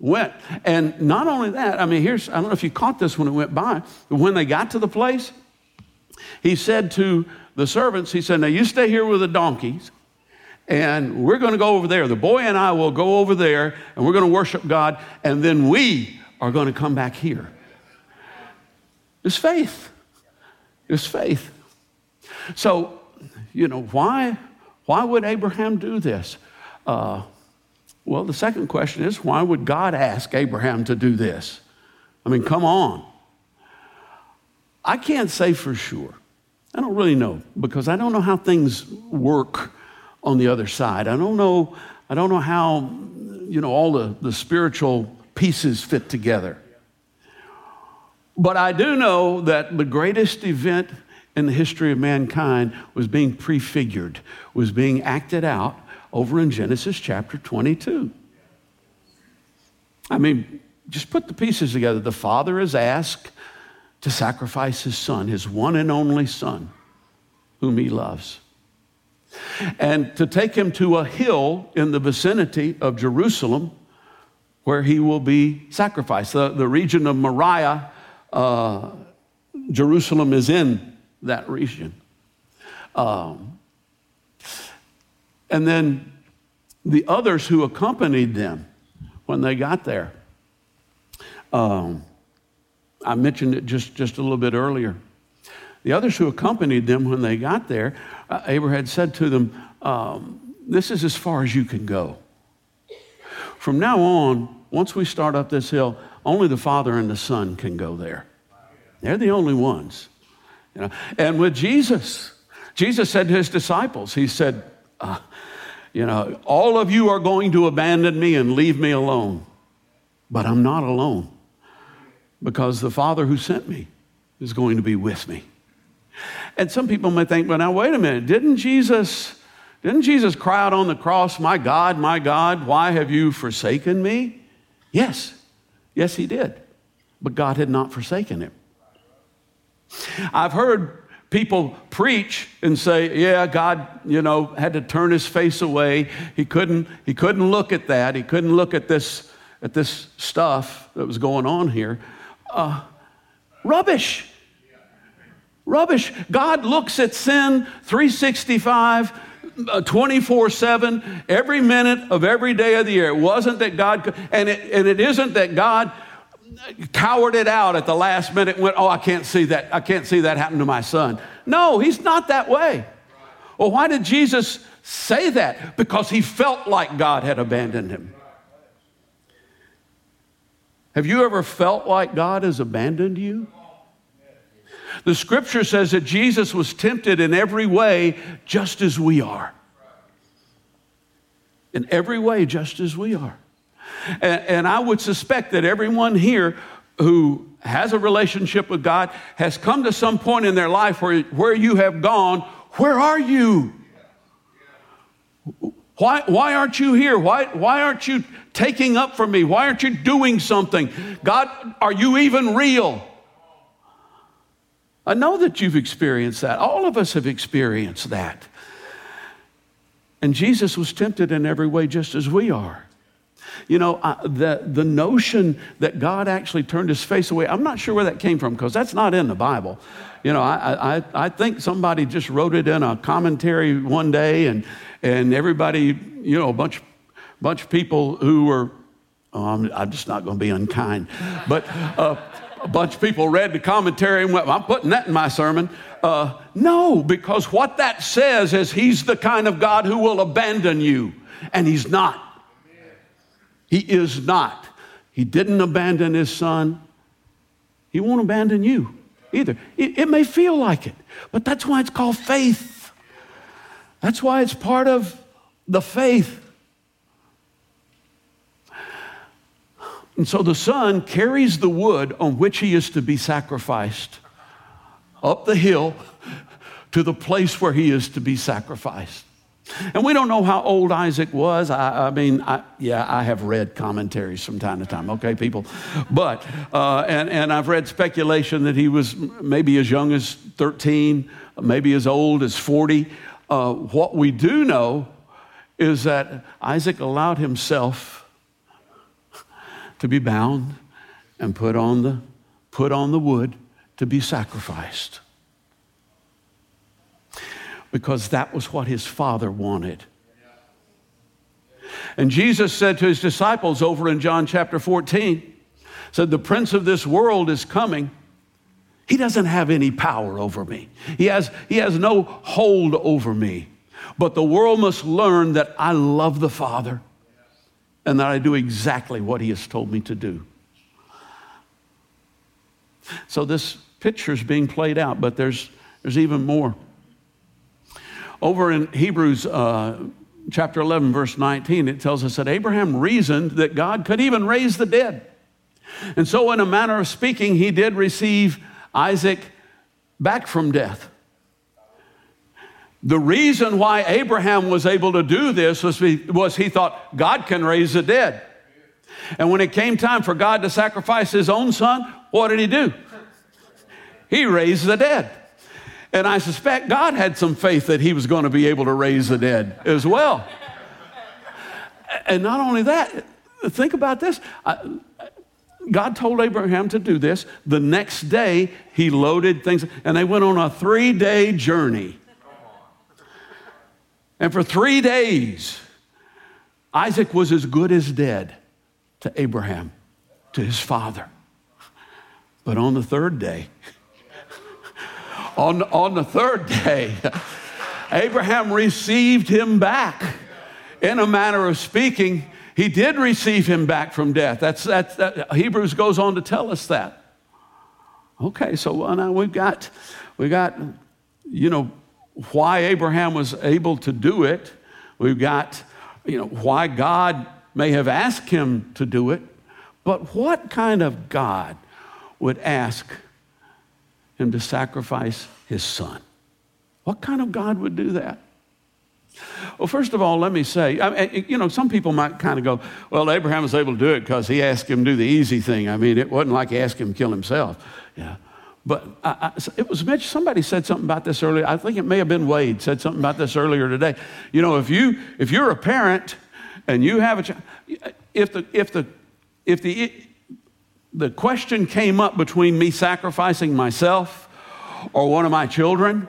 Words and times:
went. 0.00 0.32
And 0.64 1.00
not 1.00 1.28
only 1.28 1.50
that, 1.50 1.80
I 1.80 1.86
mean, 1.86 2.02
here's, 2.02 2.28
I 2.28 2.34
don't 2.34 2.44
know 2.44 2.52
if 2.52 2.64
you 2.64 2.70
caught 2.70 2.98
this 2.98 3.16
when 3.16 3.28
it 3.28 3.32
went 3.32 3.54
by, 3.54 3.82
but 4.08 4.16
when 4.16 4.34
they 4.34 4.44
got 4.44 4.72
to 4.72 4.80
the 4.80 4.88
place, 4.88 5.30
he 6.42 6.56
said 6.56 6.90
to 6.92 7.24
the 7.54 7.66
servants, 7.66 8.10
He 8.10 8.22
said, 8.22 8.40
Now 8.40 8.48
you 8.48 8.64
stay 8.64 8.88
here 8.88 9.04
with 9.04 9.20
the 9.20 9.28
donkeys 9.28 9.90
and 10.70 11.24
we're 11.24 11.38
going 11.38 11.52
to 11.52 11.58
go 11.58 11.76
over 11.76 11.88
there. 11.88 12.06
The 12.06 12.16
boy 12.16 12.38
and 12.38 12.56
I 12.56 12.72
will 12.72 12.92
go 12.92 13.18
over 13.18 13.34
there 13.34 13.74
and 13.96 14.06
we're 14.06 14.12
going 14.12 14.24
to 14.24 14.30
worship 14.30 14.66
God, 14.66 14.98
and 15.24 15.42
then 15.42 15.68
we 15.68 16.20
are 16.40 16.52
going 16.52 16.66
to 16.66 16.72
come 16.72 16.94
back 16.94 17.14
here. 17.16 17.50
It's 19.24 19.36
faith. 19.36 19.90
It's 20.88 21.06
faith. 21.06 21.50
So, 22.54 23.00
you 23.52 23.66
know, 23.68 23.82
why, 23.82 24.38
why 24.86 25.04
would 25.04 25.24
Abraham 25.24 25.76
do 25.78 25.98
this? 25.98 26.36
Uh, 26.86 27.22
well, 28.10 28.24
the 28.24 28.34
second 28.34 28.66
question 28.66 29.04
is 29.04 29.22
why 29.22 29.40
would 29.40 29.64
God 29.64 29.94
ask 29.94 30.34
Abraham 30.34 30.82
to 30.86 30.96
do 30.96 31.14
this? 31.14 31.60
I 32.26 32.28
mean, 32.28 32.42
come 32.42 32.64
on. 32.64 33.08
I 34.84 34.96
can't 34.96 35.30
say 35.30 35.52
for 35.52 35.76
sure. 35.76 36.14
I 36.74 36.80
don't 36.80 36.96
really 36.96 37.14
know 37.14 37.40
because 37.60 37.86
I 37.86 37.94
don't 37.94 38.12
know 38.12 38.20
how 38.20 38.36
things 38.36 38.90
work 38.90 39.70
on 40.24 40.38
the 40.38 40.48
other 40.48 40.66
side. 40.66 41.06
I 41.06 41.16
don't 41.16 41.36
know, 41.36 41.76
I 42.08 42.16
don't 42.16 42.30
know 42.30 42.40
how, 42.40 42.90
you 43.44 43.60
know, 43.60 43.70
all 43.70 43.92
the, 43.92 44.16
the 44.20 44.32
spiritual 44.32 45.16
pieces 45.36 45.80
fit 45.84 46.08
together. 46.08 46.60
But 48.36 48.56
I 48.56 48.72
do 48.72 48.96
know 48.96 49.40
that 49.42 49.78
the 49.78 49.84
greatest 49.84 50.42
event 50.42 50.90
in 51.36 51.46
the 51.46 51.52
history 51.52 51.92
of 51.92 51.98
mankind 51.98 52.72
was 52.92 53.06
being 53.06 53.36
prefigured, 53.36 54.18
was 54.52 54.72
being 54.72 55.00
acted 55.02 55.44
out 55.44 55.78
over 56.12 56.40
in 56.40 56.50
Genesis 56.50 56.98
chapter 56.98 57.38
22. 57.38 58.10
I 60.10 60.18
mean, 60.18 60.60
just 60.88 61.10
put 61.10 61.28
the 61.28 61.34
pieces 61.34 61.72
together. 61.72 62.00
The 62.00 62.12
father 62.12 62.58
is 62.58 62.74
asked 62.74 63.30
to 64.00 64.10
sacrifice 64.10 64.82
his 64.82 64.98
son, 64.98 65.28
his 65.28 65.48
one 65.48 65.76
and 65.76 65.90
only 65.90 66.26
son, 66.26 66.70
whom 67.60 67.78
he 67.78 67.88
loves. 67.88 68.40
and 69.78 70.14
to 70.16 70.26
take 70.26 70.54
him 70.54 70.72
to 70.72 70.96
a 70.96 71.04
hill 71.04 71.70
in 71.76 71.92
the 71.92 72.00
vicinity 72.00 72.76
of 72.80 72.96
Jerusalem 72.96 73.70
where 74.64 74.82
he 74.82 74.98
will 74.98 75.20
be 75.20 75.66
sacrificed. 75.70 76.32
The, 76.32 76.48
the 76.48 76.66
region 76.66 77.06
of 77.06 77.16
Moriah, 77.16 77.90
uh, 78.32 78.90
Jerusalem 79.70 80.32
is 80.32 80.50
in 80.50 80.96
that 81.22 81.48
region. 81.48 81.94
Um, 82.94 83.59
and 85.50 85.66
then 85.66 86.12
the 86.84 87.04
others 87.08 87.46
who 87.46 87.62
accompanied 87.62 88.34
them 88.34 88.66
when 89.26 89.40
they 89.40 89.54
got 89.54 89.84
there. 89.84 90.12
Um, 91.52 92.04
I 93.04 93.14
mentioned 93.14 93.54
it 93.54 93.66
just, 93.66 93.94
just 93.94 94.18
a 94.18 94.22
little 94.22 94.36
bit 94.36 94.54
earlier. 94.54 94.96
The 95.82 95.92
others 95.92 96.16
who 96.16 96.28
accompanied 96.28 96.86
them 96.86 97.08
when 97.08 97.22
they 97.22 97.36
got 97.36 97.68
there, 97.68 97.94
uh, 98.28 98.42
Abraham 98.46 98.86
said 98.86 99.14
to 99.14 99.30
them, 99.30 99.54
um, 99.82 100.54
This 100.66 100.90
is 100.90 101.04
as 101.04 101.16
far 101.16 101.42
as 101.42 101.54
you 101.54 101.64
can 101.64 101.86
go. 101.86 102.18
From 103.58 103.78
now 103.78 104.00
on, 104.00 104.62
once 104.70 104.94
we 104.94 105.04
start 105.04 105.34
up 105.34 105.48
this 105.48 105.70
hill, 105.70 105.96
only 106.24 106.48
the 106.48 106.56
Father 106.56 106.98
and 106.98 107.10
the 107.10 107.16
Son 107.16 107.56
can 107.56 107.76
go 107.76 107.96
there. 107.96 108.26
They're 109.00 109.16
the 109.16 109.30
only 109.30 109.54
ones. 109.54 110.08
You 110.74 110.82
know? 110.82 110.90
And 111.18 111.40
with 111.40 111.54
Jesus, 111.54 112.32
Jesus 112.74 113.10
said 113.10 113.28
to 113.28 113.34
his 113.34 113.48
disciples, 113.48 114.14
He 114.14 114.26
said, 114.26 114.69
uh, 115.00 115.18
You 115.92 116.06
know, 116.06 116.40
all 116.44 116.78
of 116.78 116.90
you 116.90 117.08
are 117.08 117.18
going 117.18 117.52
to 117.52 117.66
abandon 117.66 118.18
me 118.20 118.34
and 118.36 118.52
leave 118.52 118.78
me 118.78 118.92
alone, 118.92 119.44
but 120.30 120.46
I'm 120.46 120.62
not 120.62 120.84
alone 120.84 121.30
because 122.42 122.80
the 122.80 122.90
Father 122.90 123.26
who 123.26 123.36
sent 123.36 123.68
me 123.68 123.88
is 124.40 124.52
going 124.52 124.76
to 124.76 124.82
be 124.82 124.96
with 124.96 125.26
me. 125.28 125.44
And 126.56 126.70
some 126.70 126.86
people 126.86 127.10
may 127.10 127.24
think, 127.24 127.48
well, 127.48 127.58
now 127.58 127.72
wait 127.72 127.94
a 127.94 127.98
minute, 127.98 128.26
didn't 128.26 128.56
Jesus, 128.56 129.40
didn't 129.82 130.02
Jesus 130.02 130.36
cry 130.36 130.60
out 130.60 130.72
on 130.72 130.86
the 130.86 130.94
cross, 130.94 131.40
My 131.40 131.58
God, 131.58 131.98
my 131.98 132.18
God, 132.18 132.66
why 132.66 132.92
have 132.92 133.10
you 133.10 133.32
forsaken 133.32 134.02
me? 134.02 134.40
Yes, 134.92 135.34
yes, 135.94 136.16
he 136.16 136.26
did. 136.26 136.60
But 137.22 137.34
God 137.34 137.56
had 137.56 137.68
not 137.68 137.92
forsaken 137.92 138.40
him. 138.40 138.52
I've 140.32 140.52
heard 140.52 140.99
people 141.30 141.76
preach 141.90 142.48
and 142.60 142.76
say, 142.78 143.16
yeah, 143.16 143.46
God, 143.46 143.86
you 144.04 144.20
know, 144.20 144.46
had 144.46 144.72
to 144.74 144.80
turn 144.80 145.12
his 145.12 145.26
face 145.26 145.62
away. 145.62 146.08
He 146.34 146.44
couldn't, 146.44 146.88
he 147.06 147.14
couldn't 147.14 147.50
look 147.50 147.72
at 147.72 147.86
that. 147.86 148.16
He 148.16 148.22
couldn't 148.22 148.54
look 148.54 148.74
at 148.74 148.88
this, 148.88 149.32
at 149.62 149.72
this 149.72 150.08
stuff 150.16 150.90
that 150.94 151.06
was 151.06 151.18
going 151.18 151.46
on 151.46 151.68
here. 151.68 152.00
Uh, 152.52 152.82
rubbish. 153.64 154.26
Rubbish. 155.64 156.12
God 156.30 156.64
looks 156.64 156.98
at 156.98 157.14
sin 157.14 157.64
365, 157.84 159.12
uh, 159.68 159.80
24 159.82 160.50
7, 160.50 161.22
every 161.28 161.60
minute 161.60 162.10
of 162.10 162.24
every 162.24 162.54
day 162.54 162.74
of 162.74 162.86
the 162.86 162.92
year. 162.92 163.08
It 163.08 163.16
wasn't 163.16 163.60
that 163.60 163.76
God, 163.76 164.12
and 164.32 164.48
it, 164.48 164.72
and 164.72 164.88
it 164.88 164.98
isn't 164.98 165.34
that 165.34 165.54
God 165.54 165.92
cowered 166.92 167.34
it 167.34 167.48
out 167.48 167.76
at 167.76 167.86
the 167.86 167.94
last 167.94 168.34
minute 168.34 168.56
and 168.56 168.64
went, 168.64 168.76
Oh, 168.78 168.88
I 168.88 168.98
can't 168.98 169.24
see 169.24 169.44
that. 169.44 169.72
I 169.72 169.80
can't 169.80 170.06
see 170.06 170.20
that 170.20 170.36
happen 170.36 170.58
to 170.58 170.64
my 170.64 170.80
son. 170.80 171.20
No, 171.46 171.78
he's 171.78 172.00
not 172.00 172.28
that 172.28 172.48
way. 172.48 172.84
Well, 173.58 173.70
why 173.70 173.88
did 173.88 174.04
Jesus 174.04 174.64
say 174.82 175.30
that? 175.30 175.76
Because 175.76 176.08
he 176.08 176.20
felt 176.20 176.66
like 176.66 176.96
God 176.96 177.24
had 177.24 177.38
abandoned 177.38 177.90
him. 177.90 178.14
Have 180.94 181.06
you 181.06 181.24
ever 181.24 181.42
felt 181.42 181.86
like 181.86 182.14
God 182.14 182.42
has 182.42 182.58
abandoned 182.58 183.18
you? 183.18 183.46
The 185.04 185.14
scripture 185.14 185.62
says 185.62 185.92
that 185.92 186.04
Jesus 186.04 186.54
was 186.54 186.74
tempted 186.74 187.20
in 187.20 187.32
every 187.32 187.66
way, 187.66 188.18
just 188.44 188.82
as 188.82 188.98
we 188.98 189.20
are. 189.20 189.54
In 191.72 191.86
every 191.90 192.18
way, 192.18 192.46
just 192.46 192.80
as 192.80 192.96
we 192.96 193.14
are. 193.14 193.38
And, 194.20 194.40
and, 194.42 194.68
I 194.68 194.78
would 194.78 195.00
suspect 195.00 195.52
that 195.52 195.64
everyone 195.64 196.14
here 196.14 196.56
who 196.98 197.48
has 197.60 197.92
a 197.92 197.98
relationship 197.98 198.70
with 198.70 198.82
God 198.82 199.10
has 199.36 199.58
come 199.58 199.84
to 199.84 199.92
some 199.92 200.18
point 200.18 200.46
in 200.46 200.54
their 200.54 200.68
life 200.68 201.02
where, 201.02 201.22
where 201.22 201.54
you 201.54 201.76
have 201.76 202.00
gone, 202.00 202.40
Where 202.72 202.98
are 202.98 203.18
you? 203.18 203.74
Why, 205.96 206.22
why 206.26 206.54
aren't 206.54 206.80
you 206.80 206.94
here? 206.94 207.18
Why, 207.18 207.44
why 207.44 207.82
aren't 207.82 208.08
you 208.08 208.24
taking 208.54 208.96
up 208.96 209.16
for 209.16 209.26
me? 209.26 209.44
Why 209.44 209.66
aren't 209.66 209.82
you 209.82 209.94
doing 209.94 210.40
something? 210.40 210.90
God, 211.22 211.48
are 211.80 211.92
you 211.92 212.16
even 212.16 212.54
real? 212.54 213.06
I 215.06 215.14
know 215.14 215.38
that 215.38 215.60
you've 215.60 215.76
experienced 215.76 216.40
that. 216.40 216.58
All 216.58 216.86
of 216.86 216.96
us 216.96 217.12
have 217.12 217.26
experienced 217.26 218.10
that. 218.10 218.48
And 220.22 220.34
Jesus 220.34 220.78
was 220.78 220.92
tempted 220.92 221.32
in 221.32 221.44
every 221.44 221.66
way 221.66 221.86
just 221.86 222.14
as 222.14 222.28
we 222.28 222.50
are. 222.50 222.86
You 223.68 223.78
know, 223.78 223.96
uh, 223.96 224.26
the, 224.26 224.62
the 224.66 224.84
notion 224.84 225.58
that 225.78 225.98
God 225.98 226.28
actually 226.28 226.62
turned 226.62 226.88
his 226.88 227.02
face 227.02 227.30
away, 227.30 227.46
I'm 227.46 227.62
not 227.62 227.78
sure 227.78 227.94
where 227.94 228.04
that 228.04 228.18
came 228.18 228.38
from 228.38 228.54
because 228.54 228.72
that's 228.72 228.94
not 228.94 229.14
in 229.14 229.28
the 229.28 229.34
Bible. 229.34 229.78
You 230.22 230.32
know, 230.32 230.42
I, 230.42 230.96
I, 230.96 231.04
I 231.14 231.28
think 231.28 231.60
somebody 231.60 232.04
just 232.04 232.28
wrote 232.28 232.54
it 232.54 232.68
in 232.68 232.82
a 232.82 232.96
commentary 232.96 233.80
one 233.80 234.10
day 234.10 234.46
and, 234.48 234.64
and 235.02 235.32
everybody, 235.32 235.98
you 236.20 236.38
know, 236.38 236.50
a 236.50 236.52
bunch, 236.52 236.82
bunch 237.40 237.62
of 237.62 237.70
people 237.70 238.16
who 238.16 238.44
were, 238.44 238.70
oh, 239.32 239.44
I'm, 239.44 239.72
I'm 239.72 239.90
just 239.90 240.08
not 240.08 240.24
going 240.24 240.36
to 240.36 240.40
be 240.40 240.50
unkind, 240.50 241.08
but 241.48 241.66
uh, 241.98 242.16
a 242.62 242.68
bunch 242.68 242.96
of 242.96 243.00
people 243.00 243.28
read 243.28 243.52
the 243.52 243.58
commentary 243.58 244.24
and 244.24 244.32
went, 244.32 244.46
I'm 244.46 244.64
putting 244.64 244.90
that 244.90 245.06
in 245.06 245.12
my 245.12 245.28
sermon. 245.28 245.70
Uh, 246.02 246.38
no, 246.54 247.02
because 247.02 247.50
what 247.52 247.78
that 247.78 248.02
says 248.02 248.52
is 248.52 248.72
he's 248.72 249.04
the 249.04 249.16
kind 249.16 249.48
of 249.48 249.58
God 249.58 249.86
who 249.86 249.98
will 249.98 250.20
abandon 250.20 250.80
you, 250.80 251.12
and 251.52 251.66
he's 251.66 251.88
not. 251.88 252.29
He 253.70 253.78
is 253.78 254.26
not. 254.26 254.66
He 255.12 255.24
didn't 255.24 255.60
abandon 255.60 256.12
his 256.12 256.28
son. 256.28 256.82
He 257.90 258.00
won't 258.00 258.20
abandon 258.20 258.64
you 258.64 258.98
either. 259.32 259.56
It, 259.76 259.96
it 259.98 260.08
may 260.08 260.24
feel 260.24 260.56
like 260.56 260.88
it, 260.88 260.94
but 261.30 261.44
that's 261.44 261.64
why 261.64 261.80
it's 261.80 261.90
called 261.90 262.16
faith. 262.16 262.90
That's 264.00 264.22
why 264.22 264.42
it's 264.42 264.54
part 264.54 264.88
of 264.88 265.18
the 265.68 265.80
faith. 265.80 266.38
And 270.16 270.26
so 270.26 270.42
the 270.42 270.54
son 270.54 271.00
carries 271.00 271.60
the 271.60 271.68
wood 271.68 272.14
on 272.18 272.38
which 272.38 272.58
he 272.58 272.74
is 272.74 272.90
to 272.90 273.02
be 273.02 273.16
sacrificed 273.16 274.18
up 275.22 275.44
the 275.44 275.54
hill 275.54 275.94
to 276.92 277.02
the 277.02 277.14
place 277.14 277.60
where 277.60 277.72
he 277.72 277.90
is 277.90 278.08
to 278.10 278.20
be 278.20 278.36
sacrificed. 278.36 279.24
And 279.94 280.04
we 280.04 280.12
don't 280.12 280.28
know 280.28 280.42
how 280.42 280.62
old 280.62 280.92
Isaac 280.92 281.32
was. 281.32 281.70
I, 281.70 282.08
I 282.08 282.10
mean, 282.10 282.42
I, 282.42 282.62
yeah, 282.78 283.04
I 283.08 283.22
have 283.22 283.42
read 283.42 283.74
commentaries 283.74 284.44
from 284.44 284.58
time 284.58 284.80
to 284.80 284.86
time, 284.86 285.10
okay, 285.10 285.34
people? 285.34 285.64
But, 286.10 286.46
uh, 286.72 287.04
and, 287.08 287.30
and 287.30 287.52
I've 287.52 287.68
read 287.68 287.88
speculation 287.88 288.64
that 288.64 288.76
he 288.76 288.88
was 288.88 289.16
maybe 289.16 289.78
as 289.78 289.90
young 289.90 290.12
as 290.12 290.34
13, 290.34 291.30
maybe 291.60 291.94
as 291.94 292.06
old 292.06 292.42
as 292.42 292.56
40. 292.56 293.06
Uh, 293.48 293.74
what 293.74 294.14
we 294.14 294.30
do 294.30 294.64
know 294.64 295.08
is 295.78 296.04
that 296.04 296.44
Isaac 296.60 297.00
allowed 297.00 297.38
himself 297.38 298.28
to 299.98 300.08
be 300.08 300.18
bound 300.18 300.74
and 301.38 301.54
put 301.54 301.76
on 301.76 302.02
the, 302.02 302.20
put 302.70 302.92
on 302.92 303.12
the 303.12 303.18
wood 303.18 303.56
to 303.96 304.06
be 304.06 304.20
sacrificed 304.20 305.20
because 307.92 308.28
that 308.28 308.54
was 308.54 308.72
what 308.72 308.86
his 308.86 309.06
father 309.06 309.50
wanted. 309.50 310.04
And 312.16 312.30
Jesus 312.30 312.72
said 312.72 312.98
to 312.98 313.06
his 313.06 313.20
disciples 313.20 313.82
over 313.82 314.08
in 314.08 314.20
John 314.20 314.46
chapter 314.46 314.78
14, 314.78 315.54
said, 316.12 316.30
The 316.30 316.38
prince 316.38 316.72
of 316.72 316.84
this 316.84 317.06
world 317.06 317.50
is 317.50 317.64
coming. 317.64 318.10
He 319.08 319.16
doesn't 319.16 319.46
have 319.46 319.70
any 319.70 319.90
power 319.90 320.38
over 320.38 320.64
me. 320.64 320.88
He 321.18 321.26
has, 321.26 321.50
he 321.68 321.78
has 321.78 321.98
no 321.98 322.22
hold 322.22 322.94
over 322.94 323.34
me. 323.34 323.68
But 324.18 324.34
the 324.34 324.42
world 324.42 324.80
must 324.80 325.04
learn 325.04 325.54
that 325.54 325.74
I 325.78 325.92
love 325.92 326.40
the 326.40 326.48
Father 326.48 327.00
and 328.06 328.20
that 328.20 328.26
I 328.26 328.38
do 328.38 328.54
exactly 328.54 329.20
what 329.20 329.40
he 329.40 329.48
has 329.48 329.66
told 329.66 329.90
me 329.90 330.00
to 330.00 330.14
do. 330.14 330.46
So 333.28 333.44
this 333.44 333.74
picture 333.98 334.32
is 334.32 334.42
being 334.42 334.68
played 334.68 334.98
out, 334.98 335.20
but 335.20 335.36
there's, 335.36 335.70
there's 336.02 336.18
even 336.18 336.46
more. 336.46 336.74
Over 338.42 338.72
in 338.72 338.86
Hebrews 338.92 339.46
uh, 339.46 340.04
chapter 340.50 340.80
11, 340.80 341.12
verse 341.12 341.36
19, 341.36 341.88
it 341.88 342.00
tells 342.00 342.24
us 342.24 342.36
that 342.36 342.48
Abraham 342.48 342.96
reasoned 342.96 343.52
that 343.52 343.74
God 343.74 344.04
could 344.04 344.20
even 344.20 344.46
raise 344.46 344.76
the 344.76 344.86
dead. 344.86 345.26
And 346.16 346.26
so, 346.26 346.50
in 346.52 346.60
a 346.60 346.66
manner 346.66 346.98
of 346.98 347.08
speaking, 347.08 347.56
he 347.56 347.70
did 347.70 347.94
receive 347.94 348.58
Isaac 348.94 349.40
back 350.18 350.46
from 350.46 350.72
death. 350.72 351.10
The 353.02 353.18
reason 353.18 353.78
why 353.78 354.04
Abraham 354.04 354.68
was 354.70 354.86
able 354.86 355.12
to 355.12 355.22
do 355.22 355.52
this 355.52 355.82
was, 355.82 356.00
was 356.00 356.56
he 356.56 356.68
thought 356.68 357.16
God 357.16 357.46
can 357.46 357.64
raise 357.64 357.94
the 357.94 358.02
dead. 358.02 358.42
And 359.38 359.50
when 359.50 359.60
it 359.60 359.72
came 359.72 359.96
time 359.96 360.22
for 360.22 360.34
God 360.34 360.62
to 360.62 360.70
sacrifice 360.70 361.30
his 361.30 361.48
own 361.48 361.72
son, 361.72 362.02
what 362.30 362.48
did 362.48 362.58
he 362.58 362.66
do? 362.66 362.92
He 364.28 364.44
raised 364.44 364.86
the 364.86 364.96
dead. 364.96 365.30
And 366.12 366.26
I 366.26 366.38
suspect 366.38 366.88
God 366.88 367.14
had 367.14 367.38
some 367.38 367.54
faith 367.54 367.86
that 367.86 368.00
he 368.00 368.12
was 368.12 368.26
going 368.26 368.44
to 368.44 368.50
be 368.50 368.66
able 368.66 368.84
to 368.86 368.92
raise 368.92 369.28
the 369.28 369.38
dead 369.38 369.80
as 369.84 370.04
well. 370.04 370.46
And 372.26 372.42
not 372.42 372.60
only 372.60 372.82
that, 372.82 373.24
think 373.68 373.94
about 373.94 374.18
this. 374.18 374.40
God 375.90 376.16
told 376.16 376.40
Abraham 376.40 376.88
to 376.90 376.98
do 376.98 377.18
this. 377.18 377.46
The 377.66 377.80
next 377.80 378.22
day, 378.22 378.70
he 378.92 379.10
loaded 379.10 379.64
things, 379.64 379.84
and 380.04 380.16
they 380.16 380.24
went 380.24 380.44
on 380.44 380.58
a 380.58 380.68
three 380.68 381.12
day 381.12 381.52
journey. 381.52 382.18
And 384.38 384.52
for 384.52 384.62
three 384.62 385.00
days, 385.00 385.78
Isaac 386.92 387.34
was 387.34 387.52
as 387.52 387.66
good 387.66 387.92
as 387.92 388.10
dead 388.10 388.56
to 389.20 389.32
Abraham, 389.40 389.92
to 390.54 390.64
his 390.64 390.80
father. 390.80 391.28
But 392.64 392.78
on 392.78 392.94
the 392.94 393.02
third 393.02 393.38
day, 393.38 393.68
on, 395.56 395.82
on 395.82 396.14
the 396.14 396.24
third 396.24 396.66
day, 396.66 397.14
Abraham 398.12 398.72
received 398.72 399.48
him 399.48 399.78
back. 399.78 400.36
In 401.00 401.18
a 401.18 401.26
manner 401.26 401.66
of 401.66 401.78
speaking, 401.78 402.44
he 402.76 402.88
did 402.88 403.16
receive 403.16 403.66
him 403.66 403.86
back 403.86 404.12
from 404.12 404.32
death. 404.32 404.60
That's, 404.60 404.84
that's 404.84 405.16
that, 405.16 405.52
Hebrews 405.52 405.94
goes 405.94 406.18
on 406.18 406.34
to 406.34 406.42
tell 406.42 406.70
us 406.70 406.86
that. 406.88 407.36
Okay, 408.40 408.76
so 408.76 408.92
well, 408.92 409.14
now 409.16 409.32
we've 409.32 409.52
got, 409.52 409.90
we 410.36 410.48
got, 410.48 410.78
you 411.44 411.70
know, 411.70 411.90
why 412.52 412.80
Abraham 412.80 413.34
was 413.34 413.54
able 413.62 413.96
to 413.98 414.12
do 414.12 414.44
it. 414.44 414.72
We've 415.18 415.38
got, 415.38 415.82
you 416.24 416.38
know, 416.38 416.46
why 416.46 416.86
God 416.86 417.46
may 417.74 417.92
have 417.92 418.08
asked 418.08 418.48
him 418.48 418.92
to 418.94 419.04
do 419.04 419.30
it. 419.30 419.42
But 420.04 420.34
what 420.34 420.70
kind 420.70 421.02
of 421.02 421.28
God 421.28 421.76
would 422.38 422.58
ask 422.58 423.06
him 424.40 424.52
to 424.52 424.60
sacrifice 424.60 425.46
his 425.66 425.82
son? 425.82 426.20
What 427.04 427.20
kind 427.20 427.40
of 427.40 427.52
God 427.52 427.78
would 427.78 427.96
do 427.96 428.10
that? 428.12 428.38
Well, 429.78 429.86
first 429.86 430.12
of 430.12 430.20
all, 430.20 430.38
let 430.38 430.52
me 430.52 430.62
say, 430.64 431.00
I 431.00 431.28
mean, 431.28 431.44
you 431.48 431.56
know, 431.56 431.68
some 431.68 431.88
people 431.88 432.12
might 432.12 432.38
kind 432.38 432.58
of 432.58 432.64
go, 432.64 432.80
well, 433.10 433.30
Abraham 433.30 433.62
was 433.62 433.74
able 433.74 433.94
to 433.94 433.98
do 433.98 434.12
it 434.14 434.20
because 434.20 434.48
he 434.48 434.62
asked 434.62 434.88
him 434.88 435.04
to 435.04 435.12
do 435.12 435.16
the 435.16 435.24
easy 435.24 435.60
thing. 435.60 435.88
I 435.88 435.96
mean, 435.96 436.18
it 436.18 436.30
wasn't 436.30 436.52
like 436.52 436.70
he 436.70 436.78
asked 436.78 437.00
him 437.00 437.12
to 437.12 437.18
kill 437.18 437.30
himself. 437.30 437.82
Yeah. 438.16 438.36
But 438.84 439.06
I, 439.22 439.30
I, 439.30 439.52
it 439.76 439.88
was 439.88 440.04
mentioned, 440.04 440.30
somebody 440.30 440.62
said 440.62 440.84
something 440.86 441.04
about 441.04 441.24
this 441.24 441.42
earlier. 441.42 441.66
I 441.66 441.76
think 441.76 441.96
it 441.96 442.04
may 442.04 442.18
have 442.18 442.28
been 442.28 442.48
Wade 442.48 442.82
said 442.82 443.00
something 443.00 443.20
about 443.20 443.38
this 443.38 443.56
earlier 443.56 443.88
today. 443.88 444.16
You 444.52 444.62
know, 444.62 444.78
if, 444.78 444.90
you, 444.90 445.20
if 445.38 445.50
you're 445.50 445.70
a 445.70 445.76
parent 445.76 446.36
and 446.88 447.04
you 447.04 447.20
have 447.20 447.38
a 447.38 447.42
child, 447.42 447.62
if 448.34 448.52
the, 448.52 448.66
if 448.72 448.92
the, 448.92 449.06
if 449.64 449.82
the, 449.82 450.12
the 451.12 451.30
question 451.30 451.86
came 451.86 452.20
up 452.20 452.36
between 452.36 452.78
me 452.78 452.90
sacrificing 452.90 453.74
myself 453.74 454.48
or 455.12 455.28
one 455.28 455.44
of 455.44 455.50
my 455.50 455.66
children 455.66 456.28